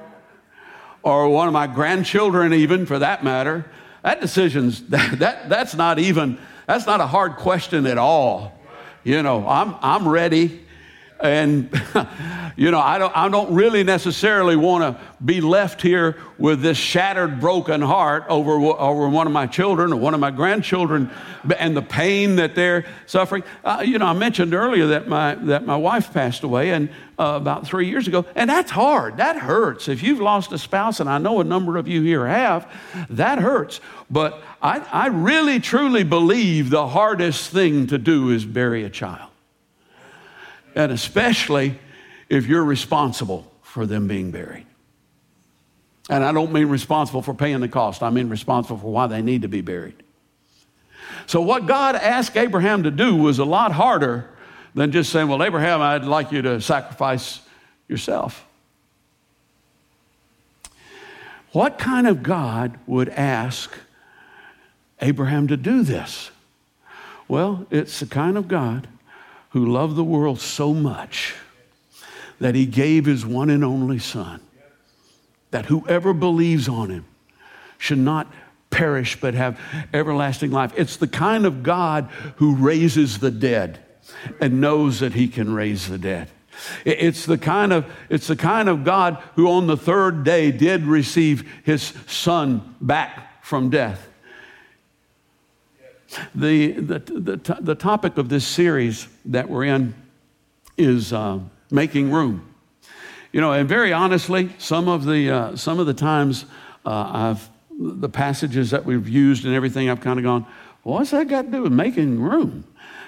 or 1.04 1.30
one 1.30 1.48
of 1.48 1.54
my 1.54 1.68
grandchildren 1.68 2.54
even 2.54 2.86
for 2.86 3.00
that 3.00 3.24
matter, 3.24 3.66
that 4.04 4.22
decision's, 4.22 4.82
that, 4.90 5.20
that, 5.20 5.50
that's 5.50 5.76
not 5.76 6.00
even, 6.00 6.38
that's 6.68 6.86
not 6.86 7.00
a 7.02 7.08
hard 7.08 7.36
question 7.36 7.86
at 7.86 7.98
all. 7.98 8.58
You 9.04 9.24
know, 9.24 9.48
I'm, 9.48 9.76
I'm 9.82 10.08
ready 10.08 10.62
and, 11.22 11.70
you 12.56 12.72
know, 12.72 12.80
I 12.80 12.98
don't, 12.98 13.16
I 13.16 13.30
don't 13.30 13.54
really 13.54 13.84
necessarily 13.84 14.56
want 14.56 14.84
to 14.84 15.04
be 15.24 15.40
left 15.40 15.82
here 15.82 16.18
with 16.38 16.62
this 16.62 16.78
shattered, 16.78 17.40
broken 17.40 17.82
heart 17.82 18.26
over, 18.28 18.54
over 18.54 19.08
one 19.08 19.28
of 19.28 19.34
my 19.34 19.46
children 19.46 19.94
or 19.94 19.98
one 19.98 20.14
of 20.14 20.20
my 20.20 20.32
grandchildren 20.32 21.12
and 21.58 21.78
the 21.78 21.82
pain 21.82 22.38
that 22.38 22.56
they're 22.56 22.86
suffering. 23.06 23.44
Uh, 23.64 23.84
you 23.86 24.00
know, 24.00 24.06
I 24.06 24.14
mentioned 24.14 24.54
earlier 24.54 24.88
that 24.88 25.08
my, 25.08 25.36
that 25.36 25.66
my 25.66 25.76
wife 25.76 26.12
passed 26.12 26.44
away 26.44 26.72
and, 26.72 26.90
uh, 27.20 27.36
about 27.36 27.68
three 27.68 27.88
years 27.88 28.08
ago, 28.08 28.26
and 28.34 28.50
that's 28.50 28.72
hard. 28.72 29.18
That 29.18 29.38
hurts. 29.38 29.88
If 29.88 30.02
you've 30.02 30.20
lost 30.20 30.52
a 30.52 30.58
spouse, 30.58 31.00
and 31.00 31.10
I 31.10 31.20
know 31.20 31.40
a 31.40 31.44
number 31.44 31.78
of 31.78 31.88
you 31.88 32.02
here 32.02 32.26
have, 32.26 32.72
that 33.12 33.38
hurts. 33.38 33.80
But 34.10 34.42
I, 34.62 34.80
I 34.92 35.08
really, 35.08 35.60
truly 35.60 36.04
believe 36.04 36.72
the 36.72 36.88
hardest 36.88 37.52
thing 37.52 37.88
to 37.88 37.98
do 38.00 38.32
is 38.32 38.44
bury 38.44 38.84
a 38.84 38.90
child 38.90 39.31
and 40.76 40.92
especially 40.92 41.80
if 42.30 42.48
you're 42.48 42.64
responsible 42.64 43.52
for 43.62 43.86
them 43.86 44.08
being 44.08 44.32
buried. 44.32 44.66
And 46.10 46.24
I 46.24 46.32
don't 46.32 46.52
mean 46.52 46.68
responsible 46.68 47.22
for 47.22 47.34
paying 47.34 47.60
the 47.60 47.68
cost, 47.68 48.04
I 48.04 48.10
mean 48.10 48.30
responsible 48.30 48.78
for 48.78 48.92
why 48.92 49.08
they 49.08 49.22
need 49.22 49.44
to 49.44 49.48
be 49.48 49.62
buried. 49.62 50.04
So, 51.28 51.42
what 51.42 51.68
God 51.68 51.96
asked 51.96 52.36
Abraham 52.36 52.84
to 52.84 52.92
do 52.92 53.16
was 53.16 53.40
a 53.40 53.46
lot 53.46 53.72
harder 53.72 54.30
than 54.74 54.92
just 54.92 55.12
saying, 55.12 55.28
Well, 55.28 55.44
Abraham, 55.44 55.82
I'd 55.82 56.04
like 56.04 56.32
you 56.32 56.42
to 56.42 56.62
sacrifice 56.62 57.42
yourself. 57.88 58.46
What 61.52 61.78
kind 61.78 62.08
of 62.08 62.24
God 62.24 62.80
would 62.88 63.10
ask 63.10 63.78
Abraham 65.02 65.48
to 65.48 65.58
do 65.58 65.84
this? 65.84 66.32
Well, 67.28 67.66
it's 67.70 68.00
the 68.00 68.06
kind 68.06 68.38
of 68.38 68.48
God 68.48 68.88
who 69.52 69.72
loved 69.72 69.96
the 69.96 70.04
world 70.04 70.40
so 70.40 70.74
much 70.74 71.36
that 72.40 72.56
he 72.56 72.66
gave 72.66 73.06
his 73.06 73.26
one 73.26 73.50
and 73.50 73.64
only 73.64 74.00
Son, 74.00 74.42
that 75.52 75.66
whoever 75.66 76.14
believes 76.14 76.68
on 76.68 76.90
him 76.90 77.06
should 77.78 77.98
not 77.98 78.32
perish 78.70 79.20
but 79.20 79.34
have 79.34 79.60
everlasting 79.94 80.52
life. 80.52 80.74
It's 80.76 80.98
the 80.98 81.08
kind 81.08 81.46
of 81.46 81.62
God 81.62 82.10
who 82.38 82.56
raises 82.56 83.20
the 83.20 83.32
dead 83.32 83.80
and 84.40 84.62
knows 84.62 85.02
that 85.02 85.14
he 85.14 85.28
can 85.28 85.54
raise 85.54 85.88
the 85.88 85.98
dead. 85.98 86.30
It's 86.86 87.26
the 87.26 87.38
kind 87.38 87.74
of, 87.74 87.92
it's 88.10 88.28
the 88.28 88.36
kind 88.36 88.70
of 88.70 88.84
God 88.84 89.22
who 89.36 89.48
on 89.50 89.68
the 89.68 89.78
third 89.78 90.24
day 90.24 90.52
did 90.52 90.84
receive 90.84 91.50
his 91.64 91.94
son 92.08 92.76
back 92.80 93.44
from 93.44 93.70
death. 93.70 94.08
The, 96.36 96.72
the, 96.74 97.00
the, 97.00 97.58
the 97.62 97.76
topic 97.76 98.18
of 98.18 98.30
this 98.30 98.46
series 98.46 99.08
that 99.26 99.50
we're 99.50 99.66
in 99.66 99.94
is 100.78 101.14
uh, 101.14 101.40
making 101.70 102.12
room. 102.12 102.48
You 103.32 103.40
know, 103.40 103.54
and 103.54 103.68
very 103.68 103.94
honestly, 103.94 104.50
some 104.58 104.90
of 104.90 105.06
the, 105.06 105.30
uh, 105.30 105.56
some 105.56 105.80
of 105.80 105.88
the 105.88 105.94
times 105.94 106.46
uh, 106.86 107.36
I've, 107.36 107.50
the 107.80 108.10
passages 108.10 108.72
that 108.72 108.84
we've 108.84 109.08
used 109.08 109.46
and 109.46 109.56
everything, 109.56 109.90
I've 109.90 110.02
kind 110.02 110.20
of 110.20 110.24
gone, 110.24 110.46
what's 110.84 111.12
that 111.12 111.30
got 111.30 111.44
to 111.44 111.52
do 111.52 111.64
with 111.64 111.72
making 111.72 112.20
room? 112.20 112.66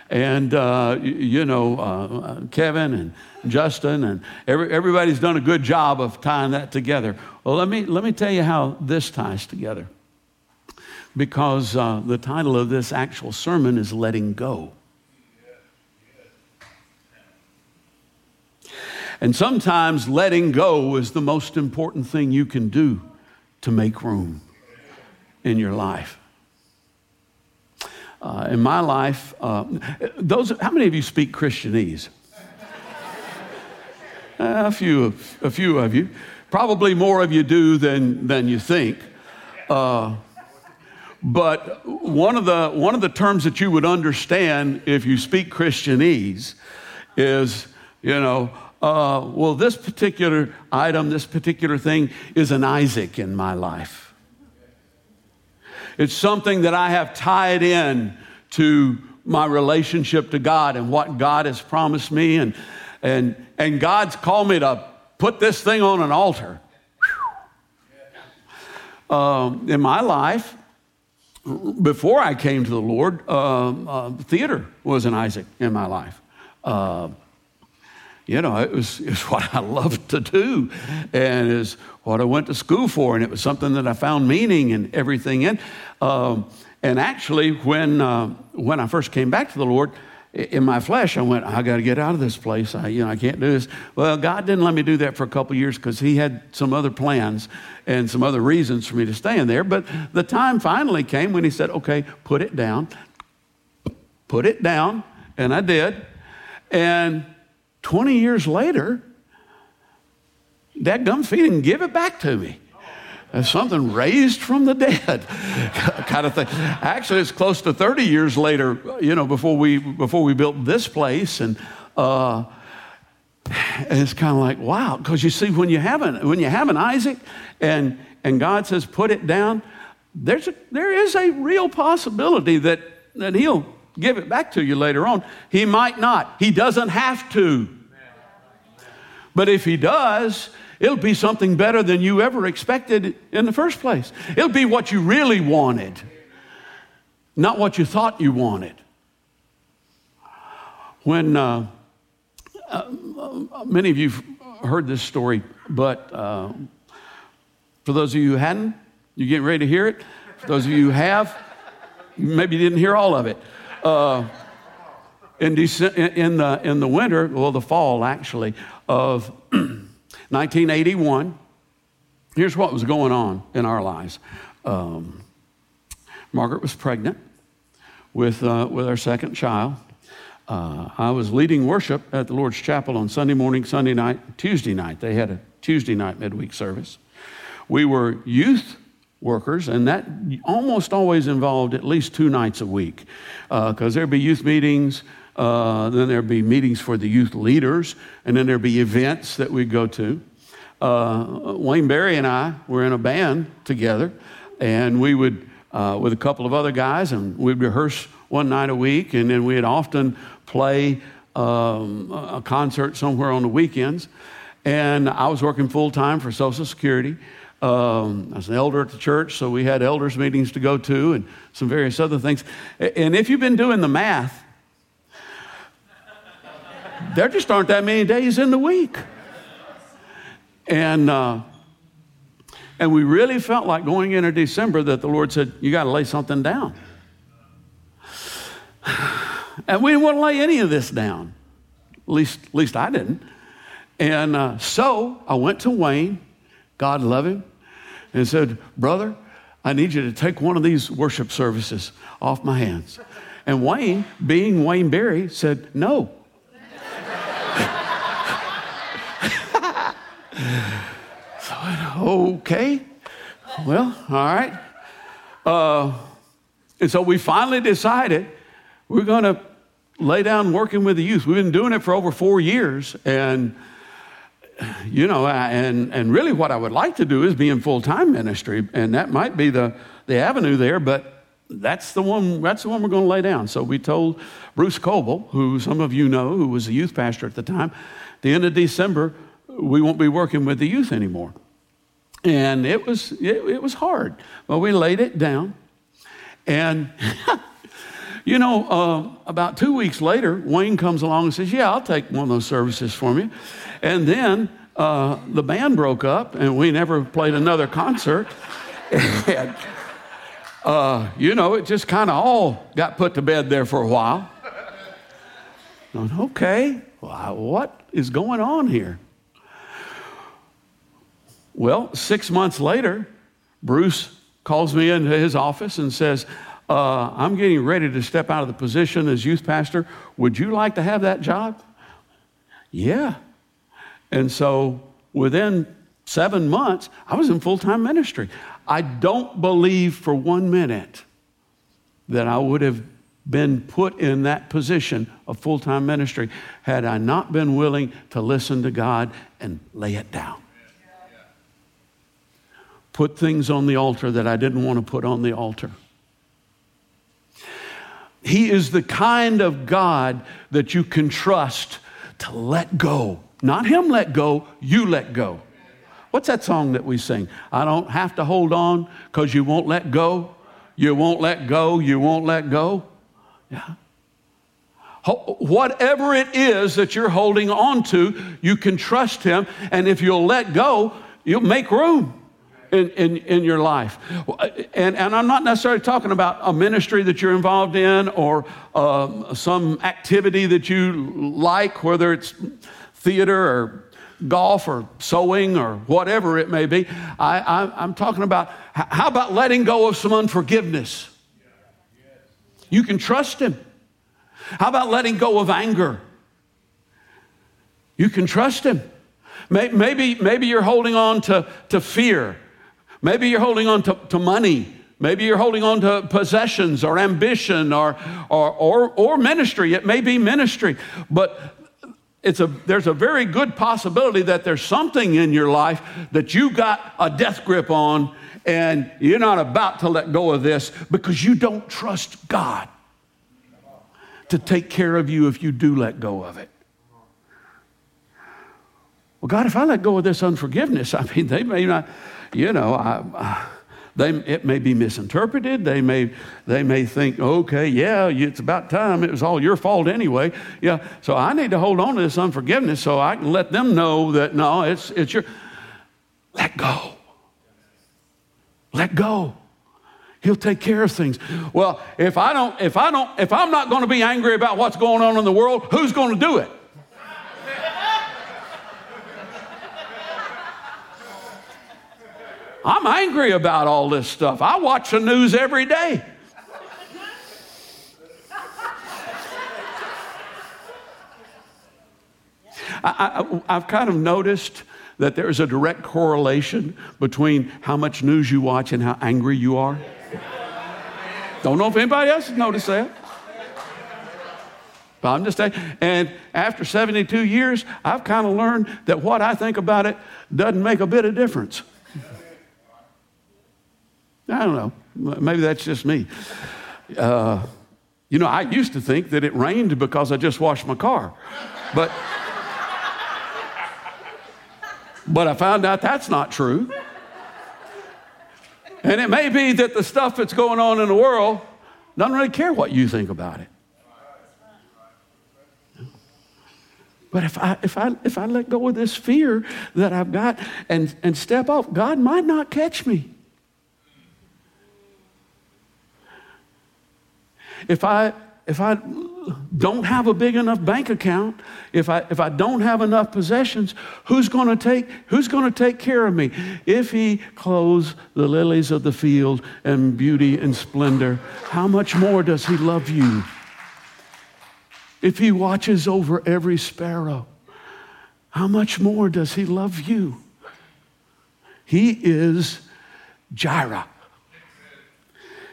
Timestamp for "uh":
0.53-0.97, 1.79-2.41, 11.75-12.01, 28.21-28.49, 29.39-29.63, 39.69-40.15, 48.81-49.25, 73.27-73.69, 73.69-74.11, 76.63-77.09, 88.01-88.27, 121.97-122.43, 151.37-151.67, 152.67-152.91, 156.13-156.51, 163.85-164.27, 178.43-178.67, 180.47-180.89, 193.95-193.99, 195.35-195.89, 200.81-201.55, 205.71-205.97, 231.09-231.41, 244.35-244.57, 265.45-265.93, 298.69-299.09, 304.75-305.19, 310.63-311.09, 326.69-327.11, 388.73-389.33, 506.97-507.45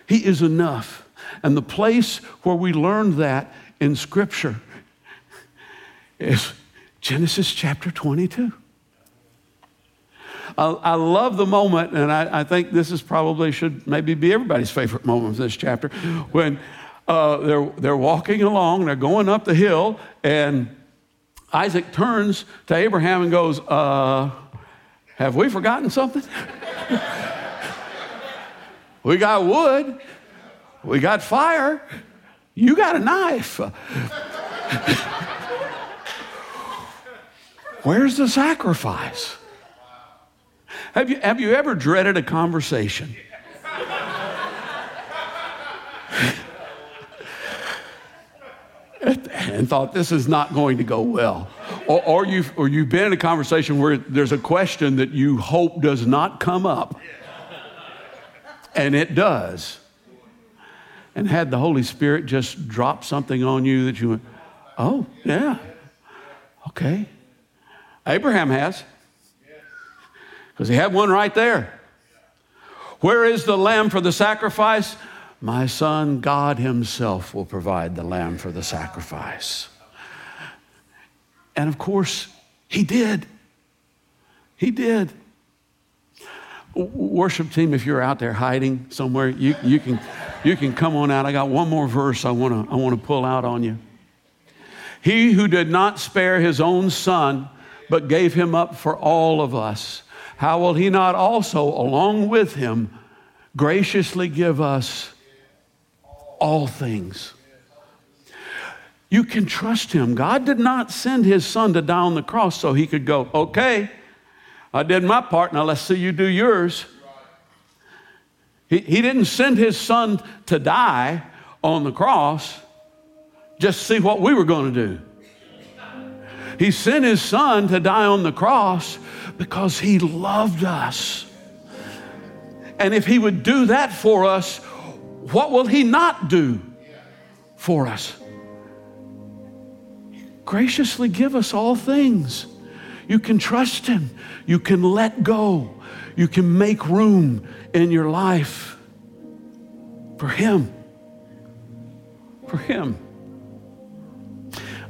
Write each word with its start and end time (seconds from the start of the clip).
He 0.07 0.25
is 0.25 0.43
enough. 0.43 1.07
And 1.43 1.57
the 1.57 1.63
place 1.63 2.19
where 2.43 2.55
we 2.55 2.73
learned 2.73 3.15
that 3.15 3.53
in 3.81 3.97
Scripture 3.97 4.61
is 6.19 6.53
Genesis 7.01 7.53
chapter 7.53 7.91
22. 7.91 8.53
I, 10.59 10.67
I 10.67 10.95
love 10.95 11.37
the 11.37 11.47
moment, 11.47 11.93
and 11.93 12.13
I, 12.13 12.41
I, 12.41 12.45
think 12.45 12.73
this 12.73 12.91
is 12.91 13.01
probably 13.01 13.53
should 13.53 13.87
maybe 13.87 14.15
be 14.15 14.33
everybody's 14.33 14.71
favorite 14.71 15.07
moment 15.07 15.31
of 15.33 15.37
this 15.39 15.57
chapter, 15.57 15.89
when 16.33 16.59
uh, 17.09 17.39
they're, 17.39 17.73
they're 17.79 17.97
walking 17.97 18.43
along, 18.43 18.85
they're 18.85 18.97
going 18.97 19.29
up 19.29 19.45
the 19.45 19.55
hill, 19.55 19.99
and 20.23 20.69
Isaac 21.53 21.93
turns 21.93 22.45
to 22.67 22.75
Abraham 22.75 23.23
and 23.23 23.31
goes, 23.31 23.61
uh, 23.61 24.31
Have 25.17 25.37
we 25.37 25.49
forgotten 25.49 25.89
something? 25.89 26.23
we 29.03 29.17
got 29.17 29.45
wood. 29.45 30.01
We 30.83 31.01
got 31.01 31.23
fire. 31.23 31.83
You 32.55 32.77
got 32.77 32.97
a 32.97 32.99
knife. 32.99 33.61
Where's 37.83 38.17
the 38.17 38.29
sacrifice? 38.29 39.37
Have 40.93 41.09
you, 41.11 41.21
have 41.21 41.41
you 41.41 41.55
ever 41.55 41.75
dreaded 41.75 42.17
a 42.17 42.23
conversation? 42.23 43.15
and 49.03 49.69
thought 49.69 49.93
this 49.93 50.13
is 50.13 50.29
not 50.29 50.55
going 50.55 50.79
to 50.79 50.85
go 50.85 51.01
well. 51.01 51.49
Or, 51.87 52.03
or, 52.05 52.27
you've, 52.27 52.53
or 52.57 52.69
you've 52.69 52.89
been 52.89 53.07
in 53.07 53.13
a 53.13 53.17
conversation 53.17 53.79
where 53.79 53.97
there's 53.97 54.33
a 54.33 54.39
question 54.39 54.97
that 54.97 55.11
you 55.11 55.39
hope 55.39 55.81
does 55.81 56.07
not 56.07 56.39
come 56.41 56.67
up, 56.67 56.99
and 58.75 58.95
it 58.95 59.15
does 59.15 59.80
and 61.15 61.29
had 61.29 61.51
the 61.51 61.59
Holy 61.59 61.83
Spirit 61.83 62.27
just 62.27 62.69
drop 62.69 63.05
something 63.05 63.43
on 63.43 63.65
you 63.65 63.87
that 63.87 64.01
you 64.01 64.11
went, 64.11 64.23
oh, 64.79 65.07
yeah, 65.25 65.59
okay. 66.69 67.07
Abraham 68.07 68.51
has, 68.51 68.83
because 70.53 70.69
he 70.69 70.75
had 70.75 70.93
one 70.93 71.11
right 71.11 71.35
there. 71.35 71.81
Where 73.01 73.25
is 73.25 73.45
the 73.45 73.57
lamb 73.57 73.91
for 73.91 74.01
the 74.01 74.13
sacrifice? 74.13 74.97
My 75.41 75.67
son, 75.67 76.21
God 76.21 76.59
Himself, 76.59 77.35
will 77.35 77.47
provide 77.47 77.97
the 77.97 78.05
lamb 78.05 78.37
for 78.37 78.51
the 78.51 78.63
sacrifice. 78.63 79.69
And 81.57 81.69
of 81.69 81.79
course, 81.79 82.29
He 82.69 82.85
did. 82.85 83.27
He 84.57 84.71
did. 84.71 85.13
Worship 86.85 87.51
team, 87.51 87.75
if 87.75 87.87
you're 87.87 88.03
out 88.03 88.19
there 88.19 88.33
hiding 88.33 88.87
somewhere, 88.91 89.29
you, 89.29 89.55
you, 89.63 89.81
can, 89.81 90.01
you 90.45 90.57
can 90.57 90.75
come 90.75 90.97
on 90.97 91.11
out. 91.11 91.27
I 91.27 91.33
got 91.33 91.49
one 91.49 91.69
more 91.69 91.89
verse 91.89 92.25
I 92.25 92.31
want 92.31 92.67
to 92.67 92.73
I 92.73 92.77
wanna 92.77 92.97
pull 92.97 93.25
out 93.25 93.45
on 93.45 93.63
you. 93.63 93.79
He 95.03 95.33
who 95.33 95.49
did 95.49 95.71
not 95.71 95.99
spare 95.99 96.41
his 96.41 96.61
own 96.61 96.91
son, 96.91 97.49
but 97.89 98.09
gave 98.09 98.35
him 98.35 98.55
up 98.55 98.77
for 98.77 98.97
all 98.97 99.41
of 99.41 99.55
us, 99.55 100.03
how 100.37 100.61
will 100.61 100.75
he 100.75 100.89
not 100.89 101.15
also, 101.15 101.63
along 101.63 102.29
with 102.29 102.55
him, 102.55 102.91
graciously 103.57 104.29
give 104.29 104.61
us 104.61 105.13
all 106.39 106.67
things? 106.67 107.35
You 109.11 109.25
can 109.25 109.45
trust 109.45 109.93
him. 109.93 110.15
God 110.15 110.47
did 110.47 110.59
not 110.59 110.93
send 110.93 111.25
his 111.25 111.45
son 111.45 111.73
to 111.73 111.83
die 111.83 111.99
on 111.99 112.15
the 112.15 112.23
cross 112.23 112.59
so 112.59 112.73
he 112.73 112.87
could 112.87 113.05
go, 113.05 113.29
okay, 113.35 113.91
I 114.73 114.83
did 114.83 115.03
my 115.03 115.21
part, 115.21 115.53
now 115.53 115.65
let's 115.65 115.81
see 115.81 115.97
you 115.97 116.13
do 116.13 116.27
yours. 116.27 116.87
He, 118.69 118.79
he 118.79 119.03
didn't 119.03 119.25
send 119.25 119.59
his 119.59 119.77
son 119.77 120.23
to 120.47 120.59
die 120.59 121.23
on 121.63 121.85
the 121.85 121.93
cross 121.93 122.61
just 123.61 123.83
see 123.83 124.01
what 124.01 124.21
we 124.21 124.33
were 124.33 124.45
going 124.45 124.73
to 124.73 124.87
do. 124.89 125.01
He 126.59 126.71
sent 126.71 127.05
his 127.05 127.23
son 127.23 127.69
to 127.69 127.79
die 127.79 128.07
on 128.07 128.23
the 128.23 128.33
cross 128.33 128.99
because 129.37 129.79
he 129.79 129.99
loved 129.99 130.65
us. 130.65 131.27
And 132.79 132.95
if 132.95 133.07
he 133.07 133.19
would 133.19 133.43
do 133.43 133.67
that 133.67 133.93
for 133.93 134.25
us, 134.25 134.59
what 135.31 135.53
will 135.53 135.67
he 135.67 135.85
not 135.85 136.29
do 136.29 136.61
for 137.57 137.87
us? 137.87 138.17
Graciously 140.47 141.09
give 141.09 141.37
us 141.37 141.53
all 141.53 141.77
things. 141.77 142.47
You 143.11 143.19
can 143.19 143.41
trust 143.41 143.89
him. 143.89 144.11
You 144.47 144.61
can 144.61 144.85
let 144.85 145.25
go. 145.25 145.75
You 146.15 146.29
can 146.29 146.57
make 146.57 146.87
room 146.87 147.45
in 147.75 147.91
your 147.91 148.09
life 148.09 148.77
for 150.17 150.29
him. 150.29 150.73
For 152.47 152.57
him. 152.57 152.97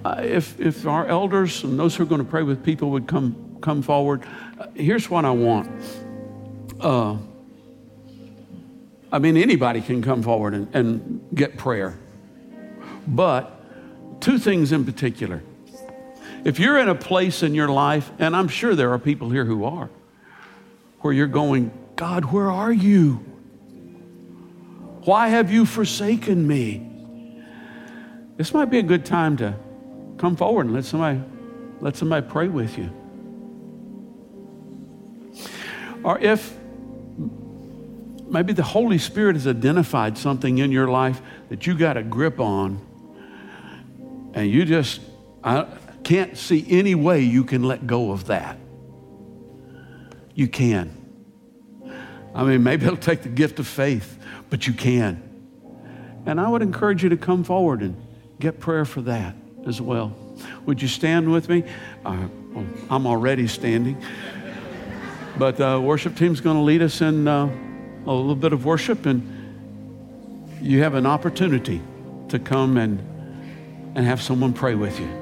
Uh, 0.04 0.20
if, 0.22 0.60
if 0.60 0.86
our 0.86 1.06
elders 1.06 1.64
and 1.64 1.78
those 1.78 1.96
who 1.96 2.02
are 2.02 2.06
going 2.06 2.22
to 2.22 2.30
pray 2.30 2.42
with 2.42 2.62
people 2.62 2.90
would 2.90 3.08
come, 3.08 3.56
come 3.62 3.80
forward, 3.80 4.22
uh, 4.58 4.66
here's 4.74 5.08
what 5.08 5.24
I 5.24 5.30
want. 5.30 5.70
Uh, 6.78 7.16
I 9.10 9.18
mean, 9.18 9.38
anybody 9.38 9.80
can 9.80 10.02
come 10.02 10.22
forward 10.22 10.52
and, 10.52 10.76
and 10.76 11.26
get 11.34 11.56
prayer. 11.56 11.98
But 13.06 14.20
two 14.20 14.38
things 14.38 14.72
in 14.72 14.84
particular. 14.84 15.42
If 16.44 16.58
you're 16.58 16.78
in 16.78 16.88
a 16.88 16.94
place 16.94 17.42
in 17.42 17.54
your 17.54 17.68
life, 17.68 18.10
and 18.18 18.34
I'm 18.34 18.48
sure 18.48 18.74
there 18.74 18.92
are 18.92 18.98
people 18.98 19.30
here 19.30 19.44
who 19.44 19.64
are, 19.64 19.90
where 21.00 21.12
you're 21.12 21.26
going, 21.26 21.70
God, 21.96 22.26
where 22.26 22.50
are 22.50 22.72
you? 22.72 23.16
Why 25.04 25.28
have 25.28 25.50
you 25.50 25.66
forsaken 25.66 26.46
me? 26.46 26.86
This 28.36 28.54
might 28.54 28.66
be 28.66 28.78
a 28.78 28.82
good 28.82 29.04
time 29.04 29.36
to 29.38 29.54
come 30.16 30.36
forward 30.36 30.66
and 30.66 30.74
let 30.74 30.84
somebody, 30.84 31.20
let 31.80 31.96
somebody 31.96 32.26
pray 32.26 32.48
with 32.48 32.78
you. 32.78 32.90
Or 36.02 36.18
if 36.18 36.56
maybe 38.26 38.52
the 38.52 38.62
Holy 38.62 38.98
Spirit 38.98 39.36
has 39.36 39.46
identified 39.46 40.16
something 40.16 40.58
in 40.58 40.72
your 40.72 40.88
life 40.88 41.20
that 41.50 41.66
you 41.66 41.76
got 41.76 41.96
a 41.96 42.02
grip 42.02 42.40
on, 42.40 42.80
and 44.32 44.48
you 44.50 44.64
just 44.64 45.00
I 45.42 45.66
can't 46.10 46.36
see 46.36 46.66
any 46.68 46.96
way 46.96 47.20
you 47.20 47.44
can 47.44 47.62
let 47.62 47.86
go 47.86 48.10
of 48.10 48.26
that. 48.26 48.58
You 50.34 50.48
can. 50.48 50.90
I 52.34 52.42
mean, 52.42 52.64
maybe 52.64 52.84
it'll 52.84 52.96
take 52.96 53.22
the 53.22 53.28
gift 53.28 53.60
of 53.60 53.68
faith, 53.68 54.18
but 54.48 54.66
you 54.66 54.72
can. 54.72 55.22
And 56.26 56.40
I 56.40 56.48
would 56.48 56.62
encourage 56.62 57.04
you 57.04 57.10
to 57.10 57.16
come 57.16 57.44
forward 57.44 57.80
and 57.80 57.94
get 58.40 58.58
prayer 58.58 58.84
for 58.84 59.02
that 59.02 59.36
as 59.68 59.80
well. 59.80 60.12
Would 60.66 60.82
you 60.82 60.88
stand 60.88 61.30
with 61.30 61.48
me? 61.48 61.62
Uh, 62.04 62.26
well, 62.54 62.66
I'm 62.90 63.06
already 63.06 63.46
standing. 63.46 63.96
But 65.38 65.58
the 65.58 65.68
uh, 65.68 65.78
worship 65.78 66.16
team's 66.16 66.40
going 66.40 66.56
to 66.56 66.62
lead 66.62 66.82
us 66.82 67.00
in 67.02 67.28
uh, 67.28 67.46
a 68.04 68.12
little 68.12 68.34
bit 68.34 68.52
of 68.52 68.64
worship, 68.64 69.06
and 69.06 70.58
you 70.60 70.82
have 70.82 70.94
an 70.94 71.06
opportunity 71.06 71.80
to 72.30 72.40
come 72.40 72.78
and, 72.78 72.98
and 73.94 74.04
have 74.04 74.20
someone 74.20 74.52
pray 74.52 74.74
with 74.74 74.98
you. 74.98 75.19